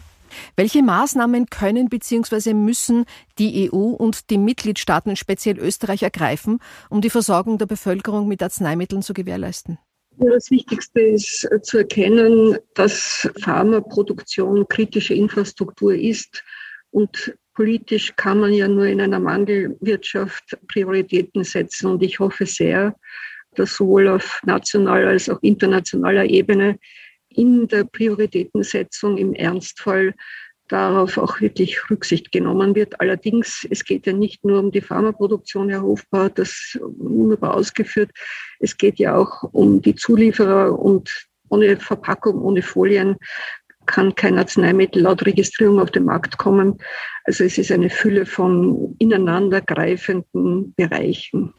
Welche 0.55 0.83
Maßnahmen 0.83 1.47
können 1.47 1.89
bzw. 1.89 2.53
müssen 2.53 3.05
die 3.39 3.71
EU 3.71 3.77
und 3.77 4.29
die 4.29 4.37
Mitgliedstaaten, 4.37 5.15
speziell 5.15 5.57
Österreich, 5.57 6.03
ergreifen, 6.03 6.59
um 6.89 7.01
die 7.01 7.09
Versorgung 7.09 7.57
der 7.57 7.65
Bevölkerung 7.65 8.27
mit 8.27 8.43
Arzneimitteln 8.43 9.01
zu 9.01 9.13
gewährleisten? 9.13 9.79
Das 10.17 10.49
Wichtigste 10.49 10.99
ist 10.99 11.47
äh, 11.51 11.61
zu 11.61 11.79
erkennen, 11.79 12.57
dass 12.73 13.29
Pharmaproduktion 13.41 14.67
kritische 14.67 15.13
Infrastruktur 15.13 15.93
ist 15.93 16.43
und 16.89 17.37
politisch 17.57 18.15
kann 18.15 18.39
man 18.39 18.53
ja 18.53 18.67
nur 18.67 18.85
in 18.85 19.01
einer 19.01 19.19
Mangelwirtschaft 19.19 20.55
Prioritäten 20.67 21.43
setzen. 21.43 21.87
Und 21.87 22.03
ich 22.03 22.19
hoffe 22.19 22.45
sehr, 22.45 22.95
dass 23.55 23.73
sowohl 23.73 24.07
auf 24.09 24.39
nationaler 24.45 25.07
als 25.07 25.27
auch 25.27 25.39
internationaler 25.41 26.25
Ebene 26.25 26.77
in 27.29 27.67
der 27.67 27.83
Prioritätensetzung 27.83 29.17
im 29.17 29.33
Ernstfall 29.33 30.13
darauf 30.67 31.17
auch 31.17 31.41
wirklich 31.41 31.89
Rücksicht 31.89 32.31
genommen 32.31 32.75
wird. 32.75 33.01
Allerdings, 33.01 33.65
es 33.71 33.83
geht 33.83 34.05
ja 34.05 34.13
nicht 34.13 34.45
nur 34.45 34.59
um 34.59 34.71
die 34.71 34.81
Pharmaproduktion, 34.81 35.69
Herr 35.69 35.81
Hofbauer, 35.81 36.29
das 36.29 36.77
wunderbar 36.79 37.55
ausgeführt. 37.55 38.11
Es 38.59 38.77
geht 38.77 38.99
ja 38.99 39.15
auch 39.15 39.41
um 39.51 39.81
die 39.81 39.95
Zulieferer 39.95 40.77
und 40.77 41.27
ohne 41.49 41.77
Verpackung, 41.77 42.39
ohne 42.39 42.61
Folien 42.61 43.15
kann 43.87 44.13
kein 44.15 44.37
Arzneimittel 44.37 45.01
laut 45.01 45.25
Registrierung 45.25 45.79
auf 45.79 45.91
den 45.91 46.05
Markt 46.05 46.37
kommen. 46.37 46.77
Also 47.23 47.43
es 47.43 47.57
ist 47.57 47.71
eine 47.71 47.89
Fülle 47.89 48.25
von 48.25 48.95
ineinandergreifenden 48.99 50.73
Bereichen. 50.75 51.53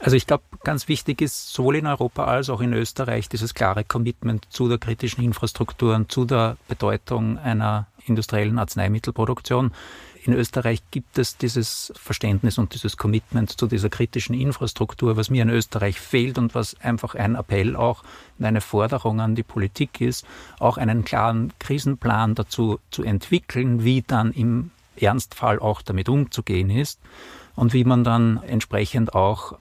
Also 0.00 0.16
ich 0.16 0.26
glaube, 0.26 0.44
ganz 0.62 0.88
wichtig 0.88 1.20
ist 1.20 1.52
sowohl 1.52 1.76
in 1.76 1.86
Europa 1.86 2.24
als 2.24 2.50
auch 2.50 2.60
in 2.60 2.72
Österreich 2.72 3.28
dieses 3.28 3.54
klare 3.54 3.82
Commitment 3.82 4.44
zu 4.50 4.68
der 4.68 4.78
kritischen 4.78 5.24
Infrastruktur 5.24 5.96
und 5.96 6.12
zu 6.12 6.24
der 6.24 6.56
Bedeutung 6.68 7.38
einer 7.38 7.88
industriellen 8.08 8.58
Arzneimittelproduktion. 8.58 9.72
In 10.24 10.32
Österreich 10.34 10.82
gibt 10.90 11.16
es 11.18 11.36
dieses 11.36 11.92
Verständnis 11.96 12.58
und 12.58 12.74
dieses 12.74 12.96
Commitment 12.96 13.50
zu 13.50 13.66
dieser 13.66 13.88
kritischen 13.88 14.34
Infrastruktur, 14.34 15.16
was 15.16 15.30
mir 15.30 15.42
in 15.42 15.50
Österreich 15.50 16.00
fehlt 16.00 16.38
und 16.38 16.54
was 16.54 16.78
einfach 16.80 17.14
ein 17.14 17.34
Appell 17.34 17.76
auch 17.76 18.02
eine 18.40 18.60
Forderung 18.60 19.20
an 19.20 19.34
die 19.34 19.42
Politik 19.42 20.00
ist, 20.00 20.26
auch 20.58 20.76
einen 20.76 21.04
klaren 21.04 21.52
Krisenplan 21.58 22.34
dazu 22.34 22.80
zu 22.90 23.04
entwickeln, 23.04 23.84
wie 23.84 24.02
dann 24.02 24.32
im 24.32 24.70
Ernstfall 24.96 25.60
auch 25.60 25.82
damit 25.82 26.08
umzugehen 26.08 26.70
ist 26.70 27.00
und 27.54 27.72
wie 27.72 27.84
man 27.84 28.04
dann 28.04 28.42
entsprechend 28.42 29.14
auch 29.14 29.56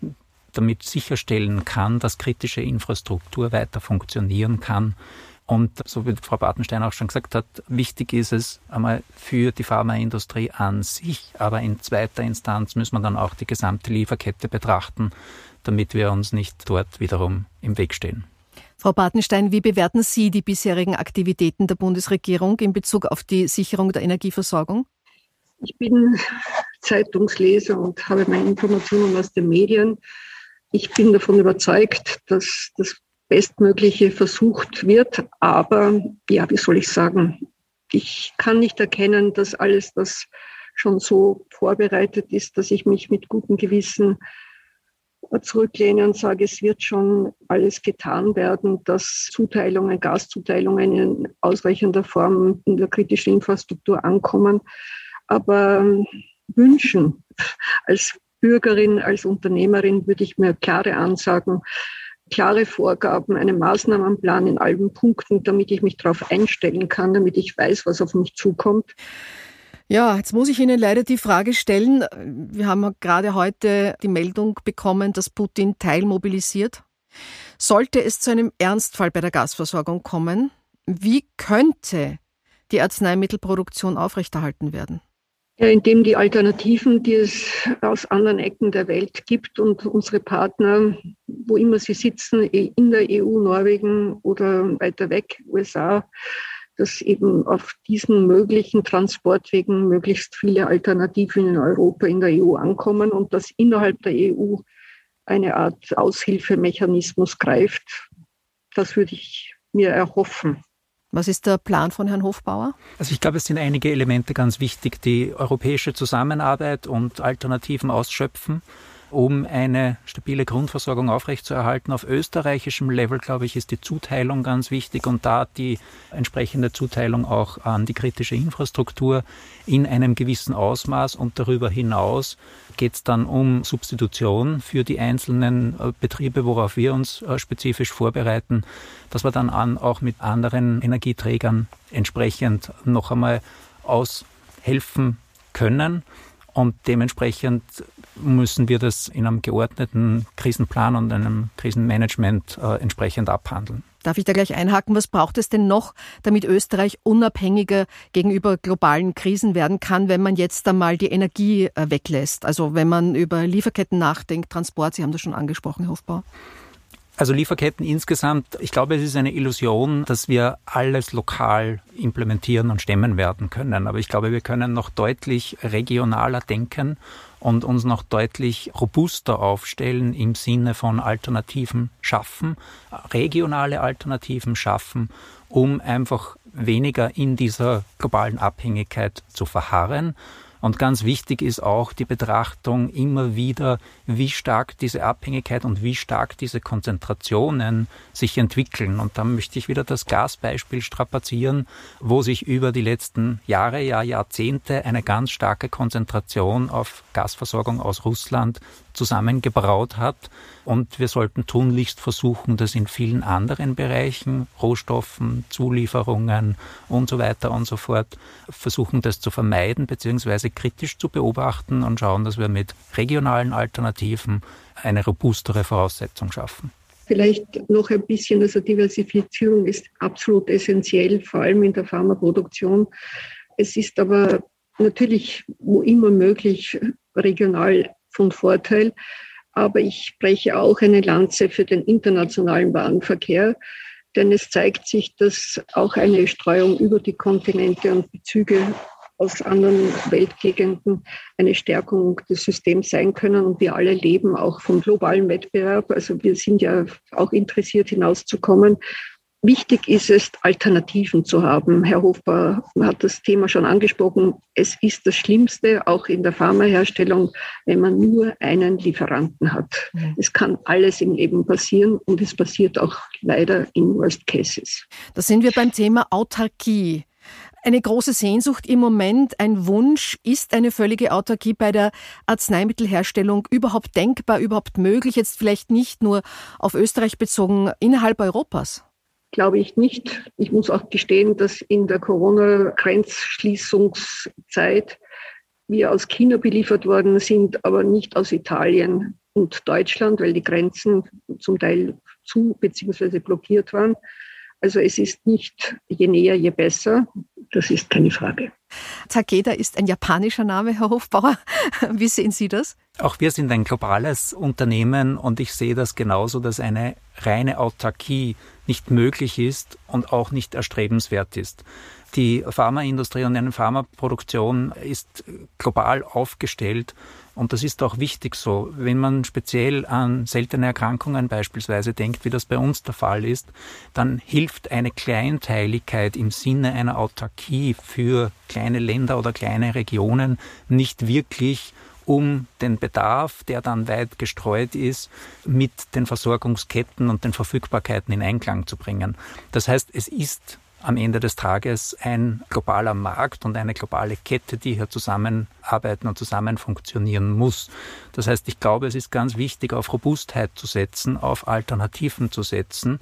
damit 0.53 0.83
sicherstellen 0.83 1.65
kann, 1.65 1.99
dass 1.99 2.17
kritische 2.17 2.61
Infrastruktur 2.61 3.51
weiter 3.51 3.79
funktionieren 3.79 4.59
kann. 4.59 4.95
Und 5.47 5.81
so 5.87 6.05
wie 6.05 6.13
Frau 6.21 6.35
Bartenstein 6.35 6.83
auch 6.83 6.91
schon 6.91 7.07
gesagt 7.07 7.33
hat, 7.33 7.45
wichtig 7.69 8.11
ist 8.11 8.33
es 8.33 8.59
einmal 8.67 9.01
für 9.15 9.53
die 9.53 9.63
Pharmaindustrie 9.63 10.51
an 10.51 10.83
sich, 10.83 11.31
aber 11.39 11.61
in 11.61 11.79
zweiter 11.79 12.21
Instanz 12.21 12.75
müssen 12.75 12.95
wir 12.95 12.99
dann 12.99 13.15
auch 13.15 13.33
die 13.33 13.47
gesamte 13.47 13.93
Lieferkette 13.93 14.49
betrachten, 14.49 15.11
damit 15.63 15.93
wir 15.93 16.11
uns 16.11 16.33
nicht 16.33 16.69
dort 16.69 16.99
wiederum 16.99 17.45
im 17.61 17.77
Weg 17.77 17.93
stehen. 17.93 18.25
Frau 18.75 18.91
Bartenstein, 18.91 19.53
wie 19.53 19.61
bewerten 19.61 20.03
Sie 20.03 20.31
die 20.31 20.41
bisherigen 20.41 20.95
Aktivitäten 20.95 21.65
der 21.65 21.75
Bundesregierung 21.75 22.59
in 22.59 22.73
Bezug 22.73 23.05
auf 23.05 23.23
die 23.23 23.47
Sicherung 23.47 23.93
der 23.93 24.01
Energieversorgung? 24.01 24.85
Ich 25.61 25.75
bin 25.77 26.19
Zeitungsleser 26.81 27.79
und 27.79 28.07
habe 28.09 28.25
meine 28.27 28.49
Informationen 28.49 29.15
aus 29.15 29.31
den 29.31 29.47
Medien. 29.47 29.97
Ich 30.71 30.91
bin 30.91 31.13
davon 31.13 31.39
überzeugt, 31.39 32.19
dass 32.27 32.71
das 32.75 32.97
Bestmögliche 33.27 34.11
versucht 34.11 34.87
wird. 34.87 35.25
Aber 35.39 36.01
ja, 36.29 36.49
wie 36.49 36.57
soll 36.57 36.77
ich 36.77 36.87
sagen, 36.87 37.47
ich 37.91 38.33
kann 38.37 38.59
nicht 38.59 38.79
erkennen, 38.79 39.33
dass 39.33 39.55
alles 39.55 39.93
das 39.93 40.27
schon 40.75 40.99
so 40.99 41.45
vorbereitet 41.49 42.31
ist, 42.31 42.57
dass 42.57 42.71
ich 42.71 42.85
mich 42.85 43.09
mit 43.09 43.27
gutem 43.29 43.57
Gewissen 43.57 44.17
zurücklehne 45.41 46.05
und 46.05 46.15
sage, 46.15 46.45
es 46.45 46.61
wird 46.61 46.81
schon 46.83 47.33
alles 47.47 47.81
getan 47.81 48.35
werden, 48.35 48.83
dass 48.83 49.29
Zuteilungen, 49.31 49.99
Gaszuteilungen 49.99 50.91
in 50.93 51.27
ausreichender 51.41 52.03
Form 52.03 52.61
in 52.65 52.77
der 52.77 52.87
kritischen 52.87 53.33
Infrastruktur 53.33 54.05
ankommen. 54.05 54.61
Aber 55.27 55.83
wünschen 56.47 57.23
als 57.85 58.17
Bürgerin, 58.39 58.99
als 58.99 59.25
Unternehmerin 59.25 60.07
würde 60.07 60.23
ich 60.23 60.37
mir 60.37 60.53
klare 60.53 60.95
Ansagen, 60.95 61.61
klare 62.29 62.65
Vorgaben, 62.65 63.35
einen 63.35 63.59
Maßnahmenplan 63.59 64.47
in 64.47 64.57
allen 64.57 64.93
Punkten, 64.93 65.43
damit 65.43 65.71
ich 65.71 65.81
mich 65.81 65.97
darauf 65.97 66.31
einstellen 66.31 66.89
kann, 66.89 67.13
damit 67.13 67.37
ich 67.37 67.57
weiß, 67.57 67.85
was 67.85 68.01
auf 68.01 68.13
mich 68.13 68.35
zukommt. 68.35 68.93
Ja, 69.89 70.17
jetzt 70.17 70.33
muss 70.33 70.49
ich 70.49 70.59
Ihnen 70.59 70.79
leider 70.79 71.03
die 71.03 71.17
Frage 71.17 71.53
stellen. 71.53 72.03
Wir 72.13 72.67
haben 72.67 72.93
gerade 72.99 73.33
heute 73.33 73.95
die 74.03 74.09
Meldung 74.09 74.59
bekommen, 74.65 75.13
dass 75.13 75.29
Putin 75.29 75.75
teilmobilisiert. 75.79 76.83
Sollte 77.57 78.03
es 78.03 78.19
zu 78.19 78.31
einem 78.31 78.51
Ernstfall 78.57 79.11
bei 79.11 79.21
der 79.21 79.31
Gasversorgung 79.31 80.03
kommen, 80.03 80.51
wie 80.85 81.25
könnte 81.37 82.19
die 82.71 82.81
Arzneimittelproduktion 82.81 83.97
aufrechterhalten 83.97 84.73
werden? 84.73 85.01
Indem 85.57 86.03
die 86.03 86.15
Alternativen, 86.15 87.01
die 87.01 87.15
es 87.15 87.67
aus 87.81 88.05
anderen 88.05 88.39
Ecken 88.39 88.71
der 88.71 88.87
Welt 88.87 89.25
gibt 89.25 89.59
und 89.59 89.85
unsere 89.85 90.19
Partner, 90.19 90.95
wo 91.25 91.57
immer 91.57 91.79
sie 91.79 91.95
sitzen, 91.95 92.43
in 92.43 92.91
der 92.91 93.07
EU, 93.09 93.39
Norwegen 93.39 94.13
oder 94.21 94.79
weiter 94.79 95.09
weg, 95.09 95.41
USA, 95.47 96.07
dass 96.77 97.01
eben 97.01 97.47
auf 97.47 97.73
diesen 97.87 98.27
möglichen 98.27 98.83
Transportwegen 98.83 99.87
möglichst 99.87 100.35
viele 100.35 100.67
Alternativen 100.67 101.47
in 101.47 101.57
Europa, 101.57 102.05
in 102.05 102.19
der 102.19 102.29
EU 102.29 102.55
ankommen 102.55 103.09
und 103.11 103.33
dass 103.33 103.51
innerhalb 103.57 103.99
der 104.03 104.13
EU 104.13 104.57
eine 105.25 105.55
Art 105.55 105.97
Aushilfemechanismus 105.97 107.39
greift. 107.39 108.09
Das 108.75 108.95
würde 108.95 109.15
ich 109.15 109.55
mir 109.73 109.89
erhoffen. 109.89 110.61
Was 111.11 111.27
ist 111.27 111.45
der 111.45 111.57
Plan 111.57 111.91
von 111.91 112.07
Herrn 112.07 112.23
Hofbauer? 112.23 112.73
Also 112.99 113.13
ich 113.13 113.21
glaube, 113.21 113.37
es 113.37 113.45
sind 113.45 113.57
einige 113.57 113.91
Elemente 113.91 114.33
ganz 114.33 114.59
wichtig, 114.59 115.01
die 115.01 115.33
europäische 115.33 115.93
Zusammenarbeit 115.93 116.85
und 116.85 117.21
Alternativen 117.21 117.89
ausschöpfen 117.91 118.61
um 119.09 119.45
eine 119.45 119.97
stabile 120.05 120.45
Grundversorgung 120.45 121.09
aufrechtzuerhalten. 121.09 121.91
Auf 121.91 122.03
österreichischem 122.03 122.89
Level, 122.89 123.19
glaube 123.19 123.45
ich, 123.45 123.55
ist 123.55 123.71
die 123.71 123.79
Zuteilung 123.79 124.43
ganz 124.43 124.71
wichtig 124.71 125.07
und 125.07 125.25
da 125.25 125.45
die 125.45 125.79
entsprechende 126.11 126.71
Zuteilung 126.71 127.25
auch 127.25 127.59
an 127.65 127.85
die 127.85 127.93
kritische 127.93 128.35
Infrastruktur 128.35 129.23
in 129.65 129.85
einem 129.85 130.15
gewissen 130.15 130.53
Ausmaß 130.53 131.15
und 131.15 131.39
darüber 131.39 131.69
hinaus 131.69 132.37
geht 132.75 132.95
es 132.95 133.03
dann 133.03 133.25
um 133.25 133.63
Substitution 133.63 134.61
für 134.61 134.83
die 134.83 134.99
einzelnen 134.99 135.79
äh, 135.79 135.91
Betriebe, 135.99 136.45
worauf 136.45 136.77
wir 136.77 136.93
uns 136.93 137.21
äh, 137.21 137.39
spezifisch 137.39 137.91
vorbereiten, 137.91 138.63
dass 139.09 139.23
wir 139.23 139.31
dann 139.31 139.49
an, 139.49 139.77
auch 139.77 140.01
mit 140.01 140.21
anderen 140.21 140.81
Energieträgern 140.81 141.67
entsprechend 141.91 142.71
noch 142.85 143.11
einmal 143.11 143.41
aushelfen 143.83 145.17
können. 145.53 146.03
Und 146.57 146.73
dementsprechend 146.87 147.61
müssen 148.15 148.67
wir 148.67 148.79
das 148.79 149.09
in 149.09 149.27
einem 149.27 149.43
geordneten 149.43 150.25
Krisenplan 150.37 150.95
und 150.95 151.13
einem 151.13 151.51
Krisenmanagement 151.55 152.57
äh, 152.59 152.81
entsprechend 152.81 153.29
abhandeln. 153.29 153.83
Darf 154.01 154.17
ich 154.17 154.23
da 154.23 154.33
gleich 154.33 154.55
einhaken? 154.55 154.95
Was 154.95 155.05
braucht 155.05 155.37
es 155.37 155.49
denn 155.49 155.67
noch, 155.67 155.93
damit 156.23 156.45
Österreich 156.45 156.97
unabhängiger 157.03 157.85
gegenüber 158.11 158.57
globalen 158.57 159.13
Krisen 159.13 159.53
werden 159.53 159.79
kann, 159.79 160.07
wenn 160.07 160.23
man 160.23 160.35
jetzt 160.35 160.67
einmal 160.67 160.97
die 160.97 161.11
Energie 161.11 161.67
äh, 161.75 161.91
weglässt? 161.91 162.43
Also 162.43 162.73
wenn 162.73 162.87
man 162.87 163.13
über 163.13 163.45
Lieferketten 163.45 163.99
nachdenkt, 163.99 164.49
Transport, 164.49 164.95
Sie 164.95 165.03
haben 165.03 165.11
das 165.11 165.21
schon 165.21 165.35
angesprochen, 165.35 165.83
Herr 165.83 165.91
Hofbau. 165.91 166.23
Also 167.19 167.33
Lieferketten 167.33 167.83
insgesamt, 167.83 168.59
ich 168.59 168.69
glaube, 168.69 168.95
es 168.95 169.01
ist 169.01 169.15
eine 169.15 169.33
Illusion, 169.33 170.05
dass 170.05 170.27
wir 170.27 170.59
alles 170.65 171.13
lokal 171.13 171.81
implementieren 171.97 172.69
und 172.69 172.79
stemmen 172.79 173.17
werden 173.17 173.49
können. 173.49 173.87
Aber 173.87 173.97
ich 173.97 174.07
glaube, 174.07 174.31
wir 174.31 174.41
können 174.41 174.73
noch 174.73 174.91
deutlich 174.91 175.57
regionaler 175.63 176.41
denken 176.41 176.97
und 177.39 177.63
uns 177.63 177.85
noch 177.85 178.03
deutlich 178.03 178.71
robuster 178.79 179.39
aufstellen 179.39 180.13
im 180.13 180.35
Sinne 180.35 180.75
von 180.75 180.99
Alternativen 180.99 181.89
schaffen, 182.01 182.55
regionale 183.11 183.81
Alternativen 183.81 184.55
schaffen, 184.55 185.09
um 185.49 185.81
einfach 185.81 186.35
weniger 186.53 187.17
in 187.17 187.35
dieser 187.35 187.83
globalen 187.97 188.37
Abhängigkeit 188.37 189.23
zu 189.29 189.47
verharren 189.47 190.15
und 190.67 190.77
ganz 190.77 191.05
wichtig 191.05 191.41
ist 191.41 191.63
auch 191.63 191.93
die 191.93 192.03
Betrachtung 192.03 192.89
immer 192.89 193.37
wieder, 193.37 193.79
wie 194.05 194.27
stark 194.27 194.77
diese 194.77 195.01
Abhängigkeit 195.01 195.63
und 195.63 195.81
wie 195.81 195.95
stark 195.95 196.37
diese 196.37 196.59
Konzentrationen 196.59 197.87
sich 198.11 198.37
entwickeln. 198.37 198.99
Und 198.99 199.17
da 199.17 199.23
möchte 199.23 199.59
ich 199.59 199.69
wieder 199.69 199.85
das 199.85 200.07
Gasbeispiel 200.07 200.81
strapazieren, 200.81 201.67
wo 202.01 202.21
sich 202.21 202.41
über 202.41 202.73
die 202.73 202.81
letzten 202.81 203.39
Jahre, 203.47 203.81
ja 203.81 204.01
Jahrzehnte 204.01 204.83
eine 204.83 205.03
ganz 205.03 205.31
starke 205.31 205.69
Konzentration 205.69 206.69
auf 206.69 207.01
Gasversorgung 207.13 207.79
aus 207.79 208.03
Russland 208.03 208.59
zusammengebraut 208.97 209.95
hat. 209.95 210.17
Und 210.65 210.99
wir 210.99 211.07
sollten 211.07 211.45
tunlichst 211.45 212.01
versuchen, 212.01 212.57
das 212.57 212.75
in 212.75 212.87
vielen 212.87 213.23
anderen 213.23 213.75
Bereichen, 213.75 214.47
Rohstoffen, 214.61 215.45
Zulieferungen 215.49 216.57
und 216.89 217.07
so 217.07 217.19
weiter 217.19 217.51
und 217.51 217.65
so 217.65 217.77
fort, 217.77 218.17
versuchen 218.49 219.01
das 219.01 219.21
zu 219.21 219.31
vermeiden 219.31 219.87
bzw. 219.87 220.49
kritisch 220.57 220.97
zu 220.97 221.07
beobachten 221.07 221.83
und 221.83 221.99
schauen, 221.99 222.25
dass 222.25 222.37
wir 222.37 222.49
mit 222.49 222.73
regionalen 222.95 223.53
Alternativen 223.53 224.41
eine 224.75 225.05
robustere 225.05 225.63
Voraussetzung 225.63 226.31
schaffen. 226.31 226.71
Vielleicht 227.05 227.69
noch 227.69 227.89
ein 227.91 228.05
bisschen, 228.05 228.41
also 228.41 228.59
Diversifizierung 228.59 229.65
ist 229.67 229.85
absolut 229.99 230.49
essentiell, 230.49 231.21
vor 231.21 231.41
allem 231.41 231.63
in 231.63 231.73
der 231.73 231.85
Pharmaproduktion. 231.85 232.87
Es 233.57 233.77
ist 233.77 233.97
aber 233.99 234.43
natürlich, 234.79 235.45
wo 235.59 235.81
immer 235.83 236.09
möglich, 236.09 236.77
regional 237.15 237.89
von 238.09 238.31
Vorteil. 238.31 238.93
Aber 239.53 239.79
ich 239.79 240.11
spreche 240.13 240.57
auch 240.57 240.81
eine 240.81 241.01
Lanze 241.01 241.49
für 241.49 241.65
den 241.65 241.83
internationalen 241.83 242.73
Warenverkehr, 242.73 243.55
denn 244.15 244.31
es 244.31 244.49
zeigt 244.49 244.87
sich, 244.87 245.15
dass 245.15 245.61
auch 245.73 245.95
eine 245.95 246.27
Streuung 246.27 246.77
über 246.79 246.99
die 246.99 247.13
Kontinente 247.13 247.91
und 247.91 248.11
Bezüge 248.11 248.73
aus 249.17 249.41
anderen 249.41 249.93
Weltgegenden 250.09 251.03
eine 251.37 251.55
Stärkung 251.55 252.21
des 252.29 252.43
Systems 252.43 252.89
sein 252.89 253.13
können. 253.13 253.45
Und 253.45 253.59
wir 253.59 253.75
alle 253.75 253.93
leben 253.93 254.35
auch 254.35 254.61
vom 254.61 254.81
globalen 254.81 255.27
Wettbewerb. 255.27 255.91
Also 255.91 256.21
wir 256.23 256.35
sind 256.35 256.61
ja 256.61 256.85
auch 257.11 257.31
interessiert, 257.31 257.89
hinauszukommen. 257.89 258.77
Wichtig 259.43 259.87
ist 259.87 260.09
es, 260.09 260.31
Alternativen 260.41 261.23
zu 261.23 261.43
haben. 261.43 261.83
Herr 261.83 262.01
Hofbauer 262.01 262.63
hat 262.81 263.03
das 263.03 263.21
Thema 263.21 263.47
schon 263.47 263.65
angesprochen. 263.65 264.33
Es 264.55 264.75
ist 264.81 265.05
das 265.05 265.15
Schlimmste, 265.15 265.85
auch 265.85 266.07
in 266.07 266.23
der 266.23 266.33
Pharmaherstellung, 266.33 267.31
wenn 267.65 267.79
man 267.79 267.99
nur 267.99 268.35
einen 268.39 268.79
Lieferanten 268.79 269.53
hat. 269.53 269.91
Mhm. 269.93 270.15
Es 270.17 270.33
kann 270.33 270.57
alles 270.65 271.01
im 271.01 271.13
Leben 271.13 271.45
passieren 271.45 271.99
und 272.05 272.19
es 272.19 272.35
passiert 272.35 272.79
auch 272.79 272.97
leider 273.21 273.67
in 273.73 273.93
Worst 273.95 274.25
Cases. 274.25 274.85
Da 275.13 275.21
sind 275.21 275.43
wir 275.43 275.51
beim 275.51 275.71
Thema 275.71 276.07
Autarkie. 276.09 277.05
Eine 277.67 277.81
große 277.81 278.13
Sehnsucht 278.13 278.65
im 278.65 278.79
Moment, 278.79 279.41
ein 279.41 279.67
Wunsch, 279.67 280.17
ist 280.23 280.53
eine 280.53 280.71
völlige 280.71 281.11
Autarkie 281.11 281.53
bei 281.53 281.73
der 281.73 281.91
Arzneimittelherstellung 282.25 283.45
überhaupt 283.51 283.97
denkbar, 283.97 284.39
überhaupt 284.39 284.77
möglich, 284.77 285.17
jetzt 285.17 285.37
vielleicht 285.37 285.69
nicht 285.69 286.01
nur 286.01 286.21
auf 286.59 286.75
Österreich 286.75 287.17
bezogen, 287.17 287.73
innerhalb 287.81 288.21
Europas? 288.21 288.85
glaube 289.33 289.59
ich 289.59 289.75
nicht. 289.75 290.31
Ich 290.37 290.53
muss 290.53 290.69
auch 290.69 290.89
gestehen, 290.89 291.35
dass 291.35 291.59
in 291.59 291.87
der 291.87 291.99
Corona-Grenzschließungszeit 291.99 294.97
wir 295.67 295.91
aus 295.91 296.07
China 296.07 296.37
beliefert 296.37 296.85
worden 296.85 297.19
sind, 297.19 297.65
aber 297.65 297.83
nicht 297.83 298.15
aus 298.15 298.31
Italien 298.31 299.19
und 299.33 299.67
Deutschland, 299.67 300.21
weil 300.21 300.31
die 300.31 300.41
Grenzen 300.41 301.03
zum 301.39 301.59
Teil 301.59 301.97
zu 302.23 302.55
bzw. 302.61 303.19
blockiert 303.19 303.73
waren. 303.73 303.97
Also 304.61 304.79
es 304.79 304.97
ist 304.97 305.27
nicht 305.27 305.75
je 305.87 306.07
näher, 306.07 306.35
je 306.35 306.49
besser. 306.49 307.07
Das 307.51 307.69
ist 307.69 307.89
keine 307.89 308.11
Frage. 308.11 308.51
Takeda 309.09 309.51
ist 309.51 309.77
ein 309.77 309.87
japanischer 309.87 310.43
Name, 310.43 310.77
Herr 310.77 310.89
Hofbauer. 310.89 311.37
Wie 311.91 312.07
sehen 312.07 312.31
Sie 312.31 312.47
das? 312.47 312.75
Auch 312.99 313.19
wir 313.19 313.31
sind 313.31 313.51
ein 313.51 313.63
globales 313.63 314.33
Unternehmen 314.33 315.17
und 315.17 315.39
ich 315.39 315.53
sehe 315.53 315.75
das 315.75 315.95
genauso, 315.95 316.39
dass 316.39 316.59
eine 316.59 316.95
reine 317.19 317.59
Autarkie 317.59 318.35
nicht 318.65 318.91
möglich 318.91 319.39
ist 319.39 319.77
und 319.87 320.11
auch 320.11 320.31
nicht 320.31 320.55
erstrebenswert 320.55 321.37
ist. 321.37 321.63
Die 322.15 322.43
Pharmaindustrie 322.47 323.23
und 323.23 323.35
eine 323.35 323.51
Pharmaproduktion 323.51 324.71
ist 324.71 325.23
global 325.57 326.03
aufgestellt 326.03 326.95
und 327.37 327.53
das 327.53 327.63
ist 327.63 327.83
auch 327.83 327.99
wichtig 327.99 328.35
so. 328.35 328.73
Wenn 328.75 328.97
man 328.97 329.23
speziell 329.23 329.85
an 329.85 330.25
seltene 330.25 330.65
Erkrankungen 330.65 331.27
beispielsweise 331.27 331.93
denkt, 331.93 332.25
wie 332.25 332.31
das 332.31 332.45
bei 332.45 332.57
uns 332.57 332.81
der 332.81 332.95
Fall 332.95 333.23
ist, 333.23 333.47
dann 333.93 334.19
hilft 334.25 334.71
eine 334.71 334.89
Kleinteiligkeit 334.89 336.17
im 336.17 336.31
Sinne 336.31 336.73
einer 336.73 336.97
Autarkie 336.97 337.75
für 337.75 338.31
kleine 338.49 338.79
Länder 338.79 339.19
oder 339.19 339.33
kleine 339.33 339.75
Regionen 339.75 340.39
nicht 340.67 341.05
wirklich, 341.05 341.73
um 342.05 342.47
den 342.61 342.79
Bedarf, 342.79 343.43
der 343.43 343.61
dann 343.61 343.87
weit 343.87 344.17
gestreut 344.17 344.73
ist, 344.73 345.11
mit 345.45 345.93
den 345.93 346.07
Versorgungsketten 346.07 347.09
und 347.09 347.23
den 347.23 347.33
Verfügbarkeiten 347.33 348.13
in 348.13 348.23
Einklang 348.23 348.65
zu 348.65 348.77
bringen. 348.77 349.15
Das 349.51 349.67
heißt, 349.67 349.89
es 349.93 350.07
ist 350.07 350.57
am 350.81 350.97
Ende 350.97 351.19
des 351.19 351.35
Tages 351.35 351.95
ein 352.01 352.43
globaler 352.49 352.93
Markt 352.93 353.45
und 353.45 353.57
eine 353.57 353.73
globale 353.73 354.15
Kette, 354.15 354.57
die 354.57 354.75
hier 354.75 354.89
zusammenarbeiten 354.89 356.07
und 356.07 356.17
zusammen 356.17 356.57
funktionieren 356.57 357.31
muss. 357.31 357.69
Das 358.13 358.27
heißt, 358.27 358.47
ich 358.47 358.59
glaube, 358.59 358.87
es 358.87 358.95
ist 358.95 359.11
ganz 359.11 359.37
wichtig, 359.37 359.73
auf 359.73 359.91
Robustheit 359.91 360.51
zu 360.55 360.67
setzen, 360.67 361.17
auf 361.17 361.47
Alternativen 361.47 362.31
zu 362.31 362.43
setzen 362.43 362.99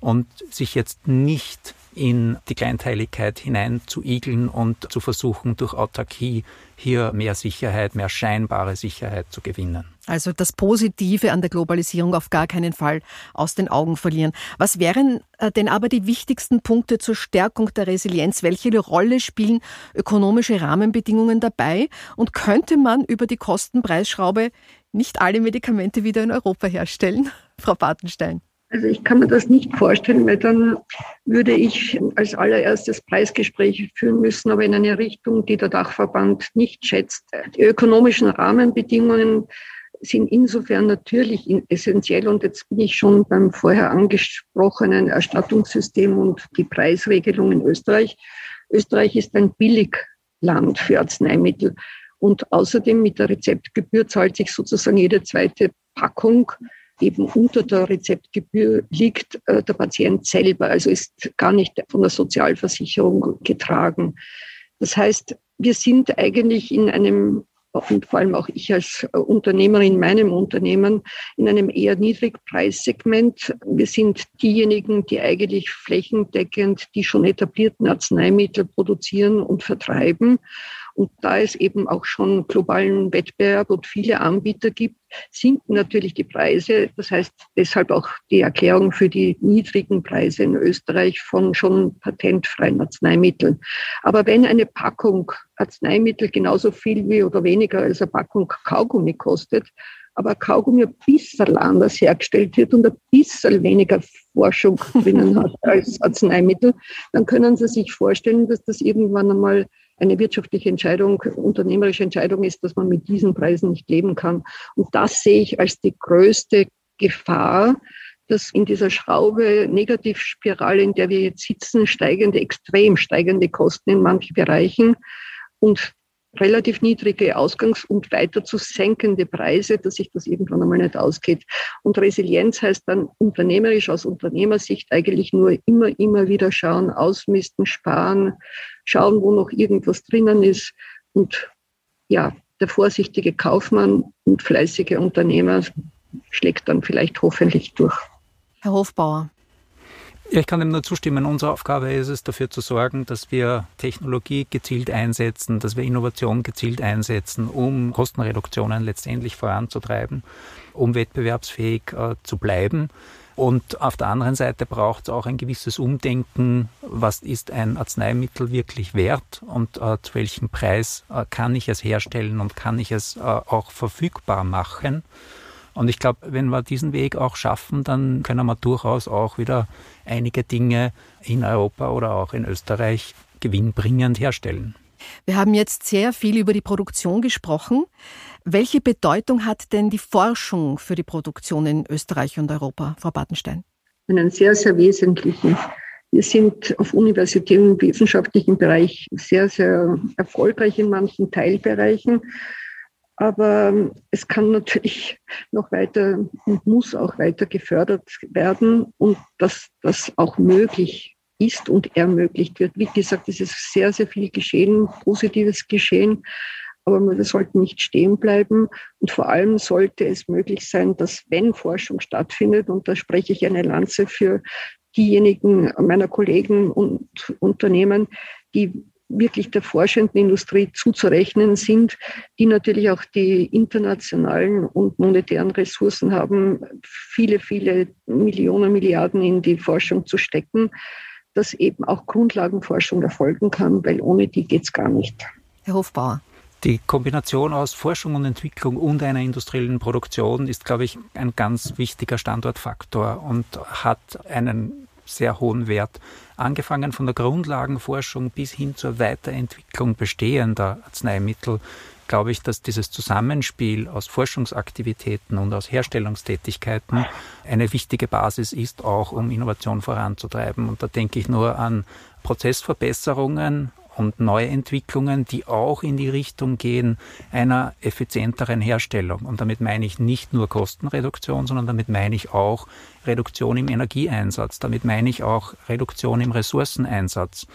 und 0.00 0.26
sich 0.50 0.74
jetzt 0.74 1.06
nicht 1.06 1.74
in 1.98 2.38
die 2.48 2.54
Kleinteiligkeit 2.54 3.38
hinein 3.38 3.80
zu 3.86 4.02
igeln 4.02 4.48
und 4.48 4.90
zu 4.90 5.00
versuchen, 5.00 5.56
durch 5.56 5.74
Autarkie 5.74 6.44
hier 6.76 7.12
mehr 7.12 7.34
Sicherheit, 7.34 7.94
mehr 7.94 8.08
scheinbare 8.08 8.76
Sicherheit 8.76 9.26
zu 9.30 9.40
gewinnen. 9.40 9.84
Also 10.06 10.32
das 10.32 10.52
Positive 10.52 11.32
an 11.32 11.40
der 11.40 11.50
Globalisierung 11.50 12.14
auf 12.14 12.30
gar 12.30 12.46
keinen 12.46 12.72
Fall 12.72 13.00
aus 13.34 13.54
den 13.54 13.68
Augen 13.68 13.96
verlieren. 13.96 14.32
Was 14.56 14.78
wären 14.78 15.20
äh, 15.38 15.50
denn 15.50 15.68
aber 15.68 15.88
die 15.88 16.06
wichtigsten 16.06 16.62
Punkte 16.62 16.98
zur 16.98 17.14
Stärkung 17.16 17.74
der 17.74 17.86
Resilienz? 17.88 18.42
Welche 18.42 18.76
Rolle 18.78 19.20
spielen 19.20 19.60
ökonomische 19.94 20.60
Rahmenbedingungen 20.60 21.40
dabei? 21.40 21.88
Und 22.16 22.32
könnte 22.32 22.76
man 22.76 23.04
über 23.04 23.26
die 23.26 23.36
Kostenpreisschraube 23.36 24.50
nicht 24.92 25.20
alle 25.20 25.40
Medikamente 25.40 26.04
wieder 26.04 26.22
in 26.22 26.30
Europa 26.30 26.68
herstellen? 26.68 27.30
Frau 27.58 27.74
Bartenstein. 27.74 28.40
Also 28.70 28.86
ich 28.86 29.02
kann 29.02 29.20
mir 29.20 29.26
das 29.26 29.48
nicht 29.48 29.74
vorstellen, 29.76 30.26
weil 30.26 30.36
dann 30.36 30.76
würde 31.24 31.52
ich 31.52 31.98
als 32.16 32.34
allererstes 32.34 33.00
Preisgespräche 33.00 33.88
führen 33.94 34.20
müssen, 34.20 34.50
aber 34.50 34.64
in 34.64 34.74
eine 34.74 34.98
Richtung, 34.98 35.46
die 35.46 35.56
der 35.56 35.70
Dachverband 35.70 36.48
nicht 36.54 36.84
schätzt. 36.84 37.24
Die 37.56 37.62
ökonomischen 37.62 38.28
Rahmenbedingungen 38.28 39.46
sind 40.00 40.30
insofern 40.30 40.86
natürlich 40.86 41.48
essentiell 41.68 42.28
und 42.28 42.42
jetzt 42.42 42.68
bin 42.68 42.80
ich 42.80 42.94
schon 42.94 43.24
beim 43.24 43.52
vorher 43.52 43.90
angesprochenen 43.90 45.08
Erstattungssystem 45.08 46.16
und 46.18 46.46
die 46.56 46.64
Preisregelung 46.64 47.52
in 47.52 47.62
Österreich. 47.62 48.16
Österreich 48.70 49.16
ist 49.16 49.34
ein 49.34 49.54
Billigland 49.54 50.78
für 50.78 51.00
Arzneimittel 51.00 51.74
und 52.18 52.52
außerdem 52.52 53.00
mit 53.00 53.18
der 53.18 53.30
Rezeptgebühr 53.30 54.06
zahlt 54.06 54.36
sich 54.36 54.52
sozusagen 54.52 54.98
jede 54.98 55.22
zweite 55.22 55.70
Packung 55.94 56.52
eben 57.02 57.26
unter 57.26 57.62
der 57.62 57.88
Rezeptgebühr 57.88 58.84
liegt 58.90 59.40
äh, 59.46 59.62
der 59.62 59.74
Patient 59.74 60.26
selber, 60.26 60.66
also 60.68 60.90
ist 60.90 61.30
gar 61.36 61.52
nicht 61.52 61.82
von 61.88 62.02
der 62.02 62.10
Sozialversicherung 62.10 63.38
getragen. 63.42 64.14
Das 64.78 64.96
heißt, 64.96 65.36
wir 65.58 65.74
sind 65.74 66.18
eigentlich 66.18 66.72
in 66.72 66.88
einem 66.88 67.44
und 67.72 68.06
vor 68.06 68.18
allem 68.18 68.34
auch 68.34 68.48
ich 68.48 68.72
als 68.72 69.06
Unternehmerin 69.12 69.94
in 69.94 70.00
meinem 70.00 70.32
Unternehmen 70.32 71.02
in 71.36 71.48
einem 71.48 71.70
eher 71.70 71.96
Niedrigpreissegment. 71.96 73.54
Wir 73.64 73.86
sind 73.86 74.24
diejenigen, 74.42 75.04
die 75.06 75.20
eigentlich 75.20 75.70
flächendeckend 75.70 76.88
die 76.94 77.04
schon 77.04 77.24
etablierten 77.24 77.86
Arzneimittel 77.86 78.64
produzieren 78.64 79.42
und 79.42 79.62
vertreiben. 79.62 80.38
Und 80.98 81.12
da 81.20 81.38
es 81.38 81.54
eben 81.54 81.86
auch 81.86 82.04
schon 82.04 82.48
globalen 82.48 83.12
Wettbewerb 83.12 83.70
und 83.70 83.86
viele 83.86 84.20
Anbieter 84.20 84.72
gibt, 84.72 84.96
sinken 85.30 85.74
natürlich 85.74 86.12
die 86.12 86.24
Preise. 86.24 86.90
Das 86.96 87.12
heißt 87.12 87.32
deshalb 87.56 87.92
auch 87.92 88.08
die 88.32 88.40
Erklärung 88.40 88.90
für 88.90 89.08
die 89.08 89.36
niedrigen 89.40 90.02
Preise 90.02 90.42
in 90.42 90.56
Österreich 90.56 91.20
von 91.20 91.54
schon 91.54 91.96
patentfreien 92.00 92.80
Arzneimitteln. 92.80 93.60
Aber 94.02 94.26
wenn 94.26 94.44
eine 94.44 94.66
Packung 94.66 95.30
Arzneimittel 95.54 96.30
genauso 96.30 96.72
viel 96.72 97.08
wie 97.08 97.22
oder 97.22 97.44
weniger 97.44 97.78
als 97.78 98.02
eine 98.02 98.10
Packung 98.10 98.52
Kaugummi 98.64 99.14
kostet, 99.14 99.68
aber 100.16 100.34
Kaugummi 100.34 100.82
ein 100.82 100.94
bisschen 101.06 101.56
anders 101.58 102.00
hergestellt 102.00 102.56
wird 102.56 102.74
und 102.74 102.84
ein 102.84 102.96
bisschen 103.12 103.62
weniger 103.62 104.00
Forschung 104.32 104.80
drinnen 104.94 105.38
hat 105.38 105.52
als 105.62 106.02
Arzneimittel, 106.02 106.74
dann 107.12 107.24
können 107.24 107.56
Sie 107.56 107.68
sich 107.68 107.92
vorstellen, 107.92 108.48
dass 108.48 108.64
das 108.64 108.80
irgendwann 108.80 109.30
einmal 109.30 109.68
eine 109.98 110.18
wirtschaftliche 110.18 110.68
Entscheidung, 110.68 111.20
unternehmerische 111.36 112.04
Entscheidung 112.04 112.44
ist, 112.44 112.62
dass 112.62 112.76
man 112.76 112.88
mit 112.88 113.08
diesen 113.08 113.34
Preisen 113.34 113.70
nicht 113.70 113.88
leben 113.90 114.14
kann. 114.14 114.44
Und 114.74 114.88
das 114.92 115.22
sehe 115.22 115.42
ich 115.42 115.60
als 115.60 115.80
die 115.80 115.94
größte 115.98 116.66
Gefahr, 116.98 117.76
dass 118.28 118.50
in 118.52 118.64
dieser 118.64 118.90
Schraube 118.90 119.66
Negativspirale, 119.68 120.82
in 120.82 120.92
der 120.92 121.08
wir 121.08 121.20
jetzt 121.20 121.46
sitzen, 121.46 121.86
steigende, 121.86 122.40
extrem 122.40 122.96
steigende 122.96 123.48
Kosten 123.48 123.90
in 123.90 124.02
manchen 124.02 124.34
Bereichen 124.34 124.96
und 125.60 125.92
relativ 126.36 126.82
niedrige 126.82 127.36
Ausgangs- 127.36 127.84
und 127.84 128.12
weiter 128.12 128.44
zu 128.44 128.58
senkende 128.58 129.26
Preise, 129.26 129.78
dass 129.78 129.94
sich 129.94 130.10
das 130.12 130.26
irgendwann 130.26 130.62
einmal 130.62 130.78
nicht 130.78 130.96
ausgeht. 130.96 131.44
Und 131.82 131.98
Resilienz 131.98 132.60
heißt 132.60 132.82
dann 132.86 133.08
unternehmerisch 133.18 133.88
aus 133.88 134.04
Unternehmersicht 134.04 134.92
eigentlich 134.92 135.32
nur 135.32 135.58
immer, 135.66 135.98
immer 135.98 136.28
wieder 136.28 136.52
schauen, 136.52 136.90
ausmisten, 136.90 137.66
sparen, 137.66 138.34
schauen, 138.84 139.20
wo 139.20 139.32
noch 139.32 139.50
irgendwas 139.50 140.02
drinnen 140.04 140.42
ist. 140.42 140.72
Und 141.12 141.50
ja, 142.08 142.36
der 142.60 142.68
vorsichtige 142.68 143.32
Kaufmann 143.32 144.04
und 144.24 144.42
fleißige 144.42 144.98
Unternehmer 144.98 145.62
schlägt 146.30 146.68
dann 146.68 146.82
vielleicht 146.82 147.22
hoffentlich 147.22 147.74
durch. 147.74 147.96
Herr 148.60 148.72
Hofbauer. 148.72 149.30
Ja, 150.30 150.40
ich 150.40 150.46
kann 150.46 150.60
dem 150.60 150.68
nur 150.68 150.82
zustimmen. 150.82 151.24
Unsere 151.24 151.50
Aufgabe 151.52 151.90
ist 151.90 152.08
es, 152.08 152.22
dafür 152.22 152.50
zu 152.50 152.60
sorgen, 152.60 153.06
dass 153.06 153.30
wir 153.30 153.66
Technologie 153.78 154.46
gezielt 154.50 154.90
einsetzen, 154.90 155.58
dass 155.58 155.74
wir 155.74 155.84
Innovation 155.84 156.42
gezielt 156.42 156.82
einsetzen, 156.82 157.48
um 157.48 157.94
Kostenreduktionen 157.94 158.84
letztendlich 158.84 159.36
voranzutreiben, 159.36 160.22
um 160.74 160.94
wettbewerbsfähig 160.94 161.94
äh, 161.96 162.14
zu 162.24 162.36
bleiben. 162.36 162.90
Und 163.36 163.80
auf 163.80 163.96
der 163.96 164.08
anderen 164.08 164.34
Seite 164.34 164.66
braucht 164.66 165.04
es 165.04 165.14
auch 165.14 165.24
ein 165.24 165.38
gewisses 165.38 165.78
Umdenken, 165.78 166.68
was 166.82 167.20
ist 167.20 167.50
ein 167.50 167.78
Arzneimittel 167.78 168.50
wirklich 168.50 168.92
wert 168.92 169.42
und 169.46 169.76
äh, 169.78 169.96
zu 170.02 170.14
welchem 170.14 170.50
Preis 170.50 171.04
äh, 171.08 171.24
kann 171.30 171.54
ich 171.54 171.70
es 171.70 171.82
herstellen 171.82 172.40
und 172.40 172.54
kann 172.54 172.78
ich 172.78 172.92
es 172.92 173.16
äh, 173.16 173.20
auch 173.20 173.70
verfügbar 173.70 174.44
machen. 174.44 175.04
Und 175.78 175.88
ich 175.88 176.00
glaube, 176.00 176.18
wenn 176.22 176.48
wir 176.48 176.62
diesen 176.62 176.92
Weg 176.92 177.14
auch 177.14 177.36
schaffen, 177.36 177.84
dann 177.84 178.24
können 178.24 178.44
wir 178.46 178.56
durchaus 178.56 179.06
auch 179.06 179.38
wieder 179.38 179.68
einige 180.04 180.42
Dinge 180.42 180.92
in 181.22 181.44
Europa 181.44 181.90
oder 181.92 182.14
auch 182.14 182.34
in 182.34 182.44
Österreich 182.44 183.14
gewinnbringend 183.38 184.18
herstellen. 184.18 184.74
Wir 185.24 185.36
haben 185.36 185.54
jetzt 185.54 185.86
sehr 185.86 186.12
viel 186.12 186.36
über 186.36 186.52
die 186.52 186.60
Produktion 186.60 187.22
gesprochen. 187.22 187.84
Welche 188.44 188.80
Bedeutung 188.80 189.46
hat 189.46 189.72
denn 189.72 189.88
die 189.88 189.98
Forschung 189.98 190.78
für 190.78 190.96
die 190.96 191.04
Produktion 191.04 191.64
in 191.66 191.84
Österreich 191.88 192.40
und 192.40 192.50
Europa, 192.50 192.96
Frau 192.98 193.12
Bartenstein? 193.12 193.62
Einen 194.08 194.30
sehr, 194.30 194.56
sehr 194.56 194.76
wesentlichen. 194.76 195.56
Wir 196.10 196.24
sind 196.24 196.76
auf 196.80 196.92
Universitäten 196.92 197.70
und 197.70 197.82
wissenschaftlichen 197.82 198.58
Bereich 198.58 199.06
sehr, 199.12 199.48
sehr 199.48 199.96
erfolgreich 200.16 200.80
in 200.80 200.90
manchen 200.90 201.30
Teilbereichen. 201.30 202.22
Aber 203.18 203.68
ähm, 203.68 203.92
es 204.12 204.26
kann 204.26 204.52
natürlich 204.52 205.18
noch 205.50 205.72
weiter 205.72 206.24
und 206.46 206.66
muss 206.66 206.94
auch 206.94 207.18
weiter 207.18 207.46
gefördert 207.46 208.08
werden 208.30 208.92
und 208.98 209.18
dass 209.38 209.68
das 209.82 210.12
auch 210.16 210.38
möglich 210.38 211.16
ist 211.38 211.68
und 211.68 211.96
ermöglicht 211.96 212.58
wird. 212.60 212.72
Wie 212.76 212.86
gesagt, 212.86 213.28
es 213.28 213.40
ist 213.40 213.72
sehr, 213.72 213.92
sehr 213.92 214.06
viel 214.06 214.30
geschehen, 214.30 214.88
positives 215.02 215.66
geschehen, 215.66 216.22
aber 216.84 217.00
wir 217.00 217.24
sollten 217.24 217.60
nicht 217.60 217.80
stehen 217.82 218.18
bleiben. 218.18 218.68
Und 219.00 219.10
vor 219.10 219.28
allem 219.28 219.58
sollte 219.58 220.06
es 220.06 220.28
möglich 220.28 220.68
sein, 220.68 220.96
dass 220.96 221.24
wenn 221.28 221.54
Forschung 221.54 222.00
stattfindet, 222.00 222.68
und 222.68 222.88
da 222.88 222.96
spreche 222.96 223.32
ich 223.32 223.44
eine 223.44 223.62
Lanze 223.62 224.06
für 224.06 224.42
diejenigen 224.96 225.72
meiner 225.78 226.08
Kollegen 226.08 226.70
und 226.70 227.08
Unternehmen, 227.40 228.08
die 228.54 228.84
wirklich 229.08 229.50
der 229.50 229.62
forschenden 229.62 230.20
Industrie 230.20 230.70
zuzurechnen 230.72 231.56
sind, 231.56 231.96
die 232.38 232.46
natürlich 232.46 232.90
auch 232.90 233.04
die 233.04 233.46
internationalen 233.46 234.66
und 234.66 234.98
monetären 234.98 235.50
Ressourcen 235.50 236.12
haben, 236.12 236.60
viele, 236.84 237.40
viele 237.40 237.88
Millionen, 238.06 238.72
Milliarden 238.72 239.22
in 239.22 239.42
die 239.42 239.56
Forschung 239.56 240.06
zu 240.06 240.18
stecken, 240.18 240.70
dass 241.34 241.54
eben 241.54 241.84
auch 241.84 242.06
Grundlagenforschung 242.06 243.02
erfolgen 243.02 243.50
kann, 243.50 243.84
weil 243.84 244.00
ohne 244.00 244.28
die 244.28 244.44
geht 244.44 244.64
es 244.64 244.72
gar 244.72 244.88
nicht. 244.88 245.24
Herr 245.62 245.74
Hofbauer. 245.74 246.20
Die 246.64 246.80
Kombination 246.84 247.52
aus 247.52 247.72
Forschung 247.72 248.16
und 248.16 248.24
Entwicklung 248.24 248.76
und 248.76 249.00
einer 249.04 249.20
industriellen 249.20 249.78
Produktion 249.78 250.48
ist, 250.48 250.64
glaube 250.64 250.84
ich, 250.84 250.98
ein 251.14 251.34
ganz 251.36 251.74
wichtiger 251.76 252.18
Standortfaktor 252.18 253.22
und 253.22 253.46
hat 253.64 254.26
einen 254.28 254.87
sehr 255.10 255.40
hohen 255.40 255.66
Wert. 255.66 256.00
Angefangen 256.36 256.92
von 256.92 257.06
der 257.06 257.14
Grundlagenforschung 257.14 258.30
bis 258.30 258.52
hin 258.52 258.76
zur 258.76 258.98
Weiterentwicklung 258.98 259.96
bestehender 259.96 260.78
Arzneimittel 260.84 261.60
glaube 262.08 262.32
ich, 262.32 262.42
dass 262.42 262.62
dieses 262.62 262.90
Zusammenspiel 262.90 263.86
aus 263.86 264.06
Forschungsaktivitäten 264.06 265.38
und 265.38 265.52
aus 265.52 265.70
Herstellungstätigkeiten 265.70 267.06
eine 267.46 267.72
wichtige 267.72 268.08
Basis 268.08 268.52
ist, 268.52 268.82
auch 268.82 269.12
um 269.12 269.30
Innovation 269.30 269.82
voranzutreiben. 269.82 270.68
Und 270.68 270.82
da 270.82 270.88
denke 270.88 271.18
ich 271.18 271.28
nur 271.28 271.58
an 271.58 271.84
Prozessverbesserungen, 272.24 273.70
und 273.98 274.20
Neuentwicklungen, 274.20 275.24
die 275.24 275.46
auch 275.46 275.82
in 275.82 275.96
die 275.96 276.08
Richtung 276.08 276.56
gehen 276.58 276.98
einer 277.32 277.74
effizienteren 277.80 278.60
Herstellung. 278.60 279.20
Und 279.22 279.40
damit 279.40 279.60
meine 279.60 279.84
ich 279.84 279.98
nicht 279.98 280.32
nur 280.32 280.48
Kostenreduktion, 280.48 281.46
sondern 281.46 281.66
damit 281.66 281.88
meine 281.88 282.14
ich 282.14 282.32
auch 282.32 282.66
Reduktion 283.06 283.56
im 283.56 283.68
Energieeinsatz. 283.68 284.58
Damit 284.58 284.84
meine 284.84 285.10
ich 285.10 285.22
auch 285.22 285.54
Reduktion 285.68 286.20
im 286.20 286.32
Ressourceneinsatz. 286.32 287.46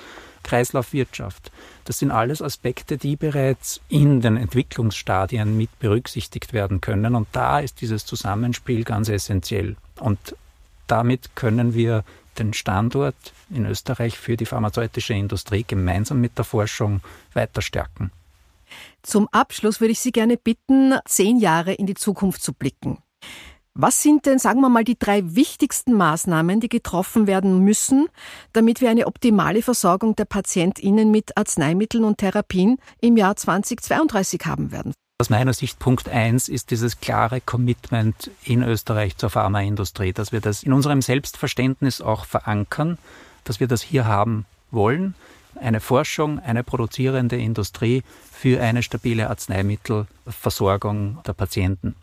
Kreislaufwirtschaft. 0.44 1.52
Das 1.86 2.00
sind 2.00 2.12
alles 2.12 2.42
Aspekte, 2.42 2.98
die 2.98 3.16
bereits 3.16 3.80
in 3.88 4.20
den 4.20 4.38
Entwicklungsstadien 4.38 5.58
mit 5.58 5.80
berücksichtigt 5.80 6.52
werden 6.52 6.82
können. 6.82 7.16
Und 7.16 7.28
da 7.32 7.60
ist 7.60 7.80
dieses 7.80 8.06
Zusammenspiel 8.06 8.84
ganz 8.84 9.08
essentiell. 9.08 9.78
Und 10.00 10.36
damit 10.88 11.36
können 11.36 11.74
wir 11.74 12.04
den 12.40 12.54
Standort 12.54 13.16
in 13.50 13.66
Österreich 13.66 14.18
für 14.18 14.38
die 14.38 14.46
pharmazeutische 14.46 15.14
Industrie 15.14 15.64
gemeinsam 15.68 16.22
mit 16.22 16.38
der 16.38 16.46
Forschung 16.46 17.02
weiter 17.34 17.62
stärken. 17.62 18.12
Zum 19.02 19.28
Abschluss 19.32 19.80
würde 19.80 19.92
ich 19.92 20.00
Sie 20.00 20.12
gerne 20.12 20.38
bitten, 20.38 20.96
zehn 21.06 21.38
Jahre 21.38 21.74
in 21.74 21.86
die 21.86 21.94
Zukunft 21.94 22.42
zu 22.42 22.54
blicken. 22.54 22.98
Was 23.76 24.04
sind 24.04 24.28
denn, 24.28 24.38
sagen 24.38 24.62
wir 24.62 24.70
mal, 24.70 24.84
die 24.84 25.00
drei 25.00 25.36
wichtigsten 25.36 25.94
Maßnahmen, 25.94 26.60
die 26.60 26.70
getroffen 26.70 27.26
werden 27.26 27.60
müssen, 27.60 28.08
damit 28.54 28.82
wir 28.82 28.92
eine 28.92 29.08
optimale 29.08 29.64
Versorgung 29.64 30.16
der 30.16 30.26
PatientInnen 30.26 31.10
mit 31.10 31.36
Arzneimitteln 31.38 32.04
und 32.04 32.20
Therapien 32.20 32.78
im 33.02 33.18
Jahr 33.18 33.36
2032 33.36 34.42
haben 34.46 34.72
werden? 34.72 34.94
Aus 35.20 35.30
meiner 35.30 35.54
Sicht 35.54 35.80
Punkt 35.80 36.10
eins 36.10 36.50
ist 36.50 36.70
dieses 36.72 37.00
klare 37.00 37.40
Commitment 37.40 38.30
in 38.44 38.62
Österreich 38.62 39.16
zur 39.16 39.30
Pharmaindustrie, 39.30 40.12
dass 40.12 40.34
wir 40.34 40.42
das 40.42 40.64
in 40.64 40.74
unserem 40.74 41.02
Selbstverständnis 41.02 42.02
auch 42.02 42.26
verankern, 42.26 42.98
dass 43.46 43.62
wir 43.62 43.68
das 43.68 43.82
hier 43.82 44.06
haben 44.06 44.46
wollen. 44.70 45.16
Eine 45.56 45.80
Forschung, 45.80 46.40
eine 46.40 46.64
produzierende 46.64 47.38
Industrie 47.38 48.04
für 48.34 48.62
eine 48.62 48.84
stabile 48.84 49.30
Arzneimittelversorgung 49.30 51.20
der 51.26 51.32
Patienten. 51.34 51.96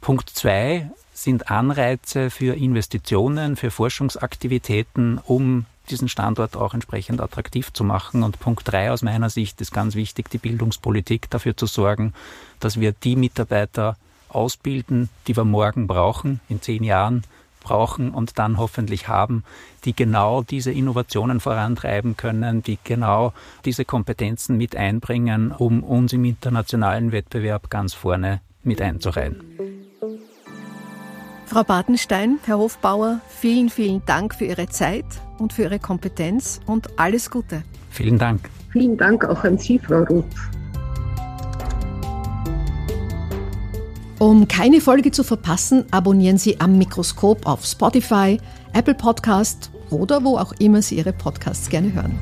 Punkt 0.00 0.30
zwei 0.30 0.90
sind 1.12 1.50
Anreize 1.50 2.30
für 2.30 2.54
Investitionen, 2.54 3.56
für 3.56 3.70
Forschungsaktivitäten, 3.70 5.18
um 5.18 5.66
diesen 5.90 6.08
Standort 6.08 6.56
auch 6.56 6.74
entsprechend 6.74 7.20
attraktiv 7.20 7.72
zu 7.72 7.84
machen. 7.84 8.22
Und 8.22 8.40
Punkt 8.40 8.70
drei 8.70 8.90
aus 8.90 9.02
meiner 9.02 9.30
Sicht 9.30 9.60
ist 9.60 9.72
ganz 9.72 9.94
wichtig, 9.94 10.30
die 10.30 10.38
Bildungspolitik 10.38 11.30
dafür 11.30 11.56
zu 11.56 11.66
sorgen, 11.66 12.12
dass 12.60 12.80
wir 12.80 12.92
die 12.92 13.16
Mitarbeiter 13.16 13.96
ausbilden, 14.28 15.08
die 15.26 15.36
wir 15.36 15.44
morgen 15.44 15.86
brauchen, 15.86 16.40
in 16.48 16.60
zehn 16.60 16.82
Jahren 16.82 17.22
brauchen 17.64 18.10
und 18.10 18.38
dann 18.38 18.58
hoffentlich 18.58 19.08
haben, 19.08 19.42
die 19.84 19.96
genau 19.96 20.42
diese 20.42 20.70
Innovationen 20.70 21.40
vorantreiben 21.40 22.16
können, 22.16 22.62
die 22.62 22.78
genau 22.84 23.32
diese 23.64 23.84
Kompetenzen 23.84 24.56
mit 24.56 24.76
einbringen, 24.76 25.50
um 25.50 25.82
uns 25.82 26.12
im 26.12 26.24
internationalen 26.24 27.10
Wettbewerb 27.10 27.70
ganz 27.70 27.94
vorne 27.94 28.40
mit 28.62 28.80
einzureihen. 28.80 29.83
Frau 31.54 31.62
Bartenstein, 31.62 32.40
Herr 32.46 32.58
Hofbauer, 32.58 33.20
vielen, 33.28 33.70
vielen 33.70 34.04
Dank 34.06 34.34
für 34.34 34.44
Ihre 34.44 34.66
Zeit 34.66 35.04
und 35.38 35.52
für 35.52 35.62
Ihre 35.62 35.78
Kompetenz 35.78 36.60
und 36.66 36.98
alles 36.98 37.30
Gute. 37.30 37.62
Vielen 37.90 38.18
Dank. 38.18 38.50
Vielen 38.72 38.96
Dank 38.96 39.24
auch 39.24 39.44
an 39.44 39.56
Sie, 39.56 39.78
Frau 39.78 40.02
Ruth. 40.02 40.24
Um 44.18 44.48
keine 44.48 44.80
Folge 44.80 45.12
zu 45.12 45.22
verpassen, 45.22 45.84
abonnieren 45.92 46.38
Sie 46.38 46.58
am 46.60 46.76
Mikroskop 46.76 47.46
auf 47.46 47.64
Spotify, 47.64 48.40
Apple 48.72 48.94
Podcast 48.94 49.70
oder 49.90 50.24
wo 50.24 50.36
auch 50.36 50.54
immer 50.58 50.82
Sie 50.82 50.96
Ihre 50.96 51.12
Podcasts 51.12 51.68
gerne 51.68 51.92
hören. 51.92 52.18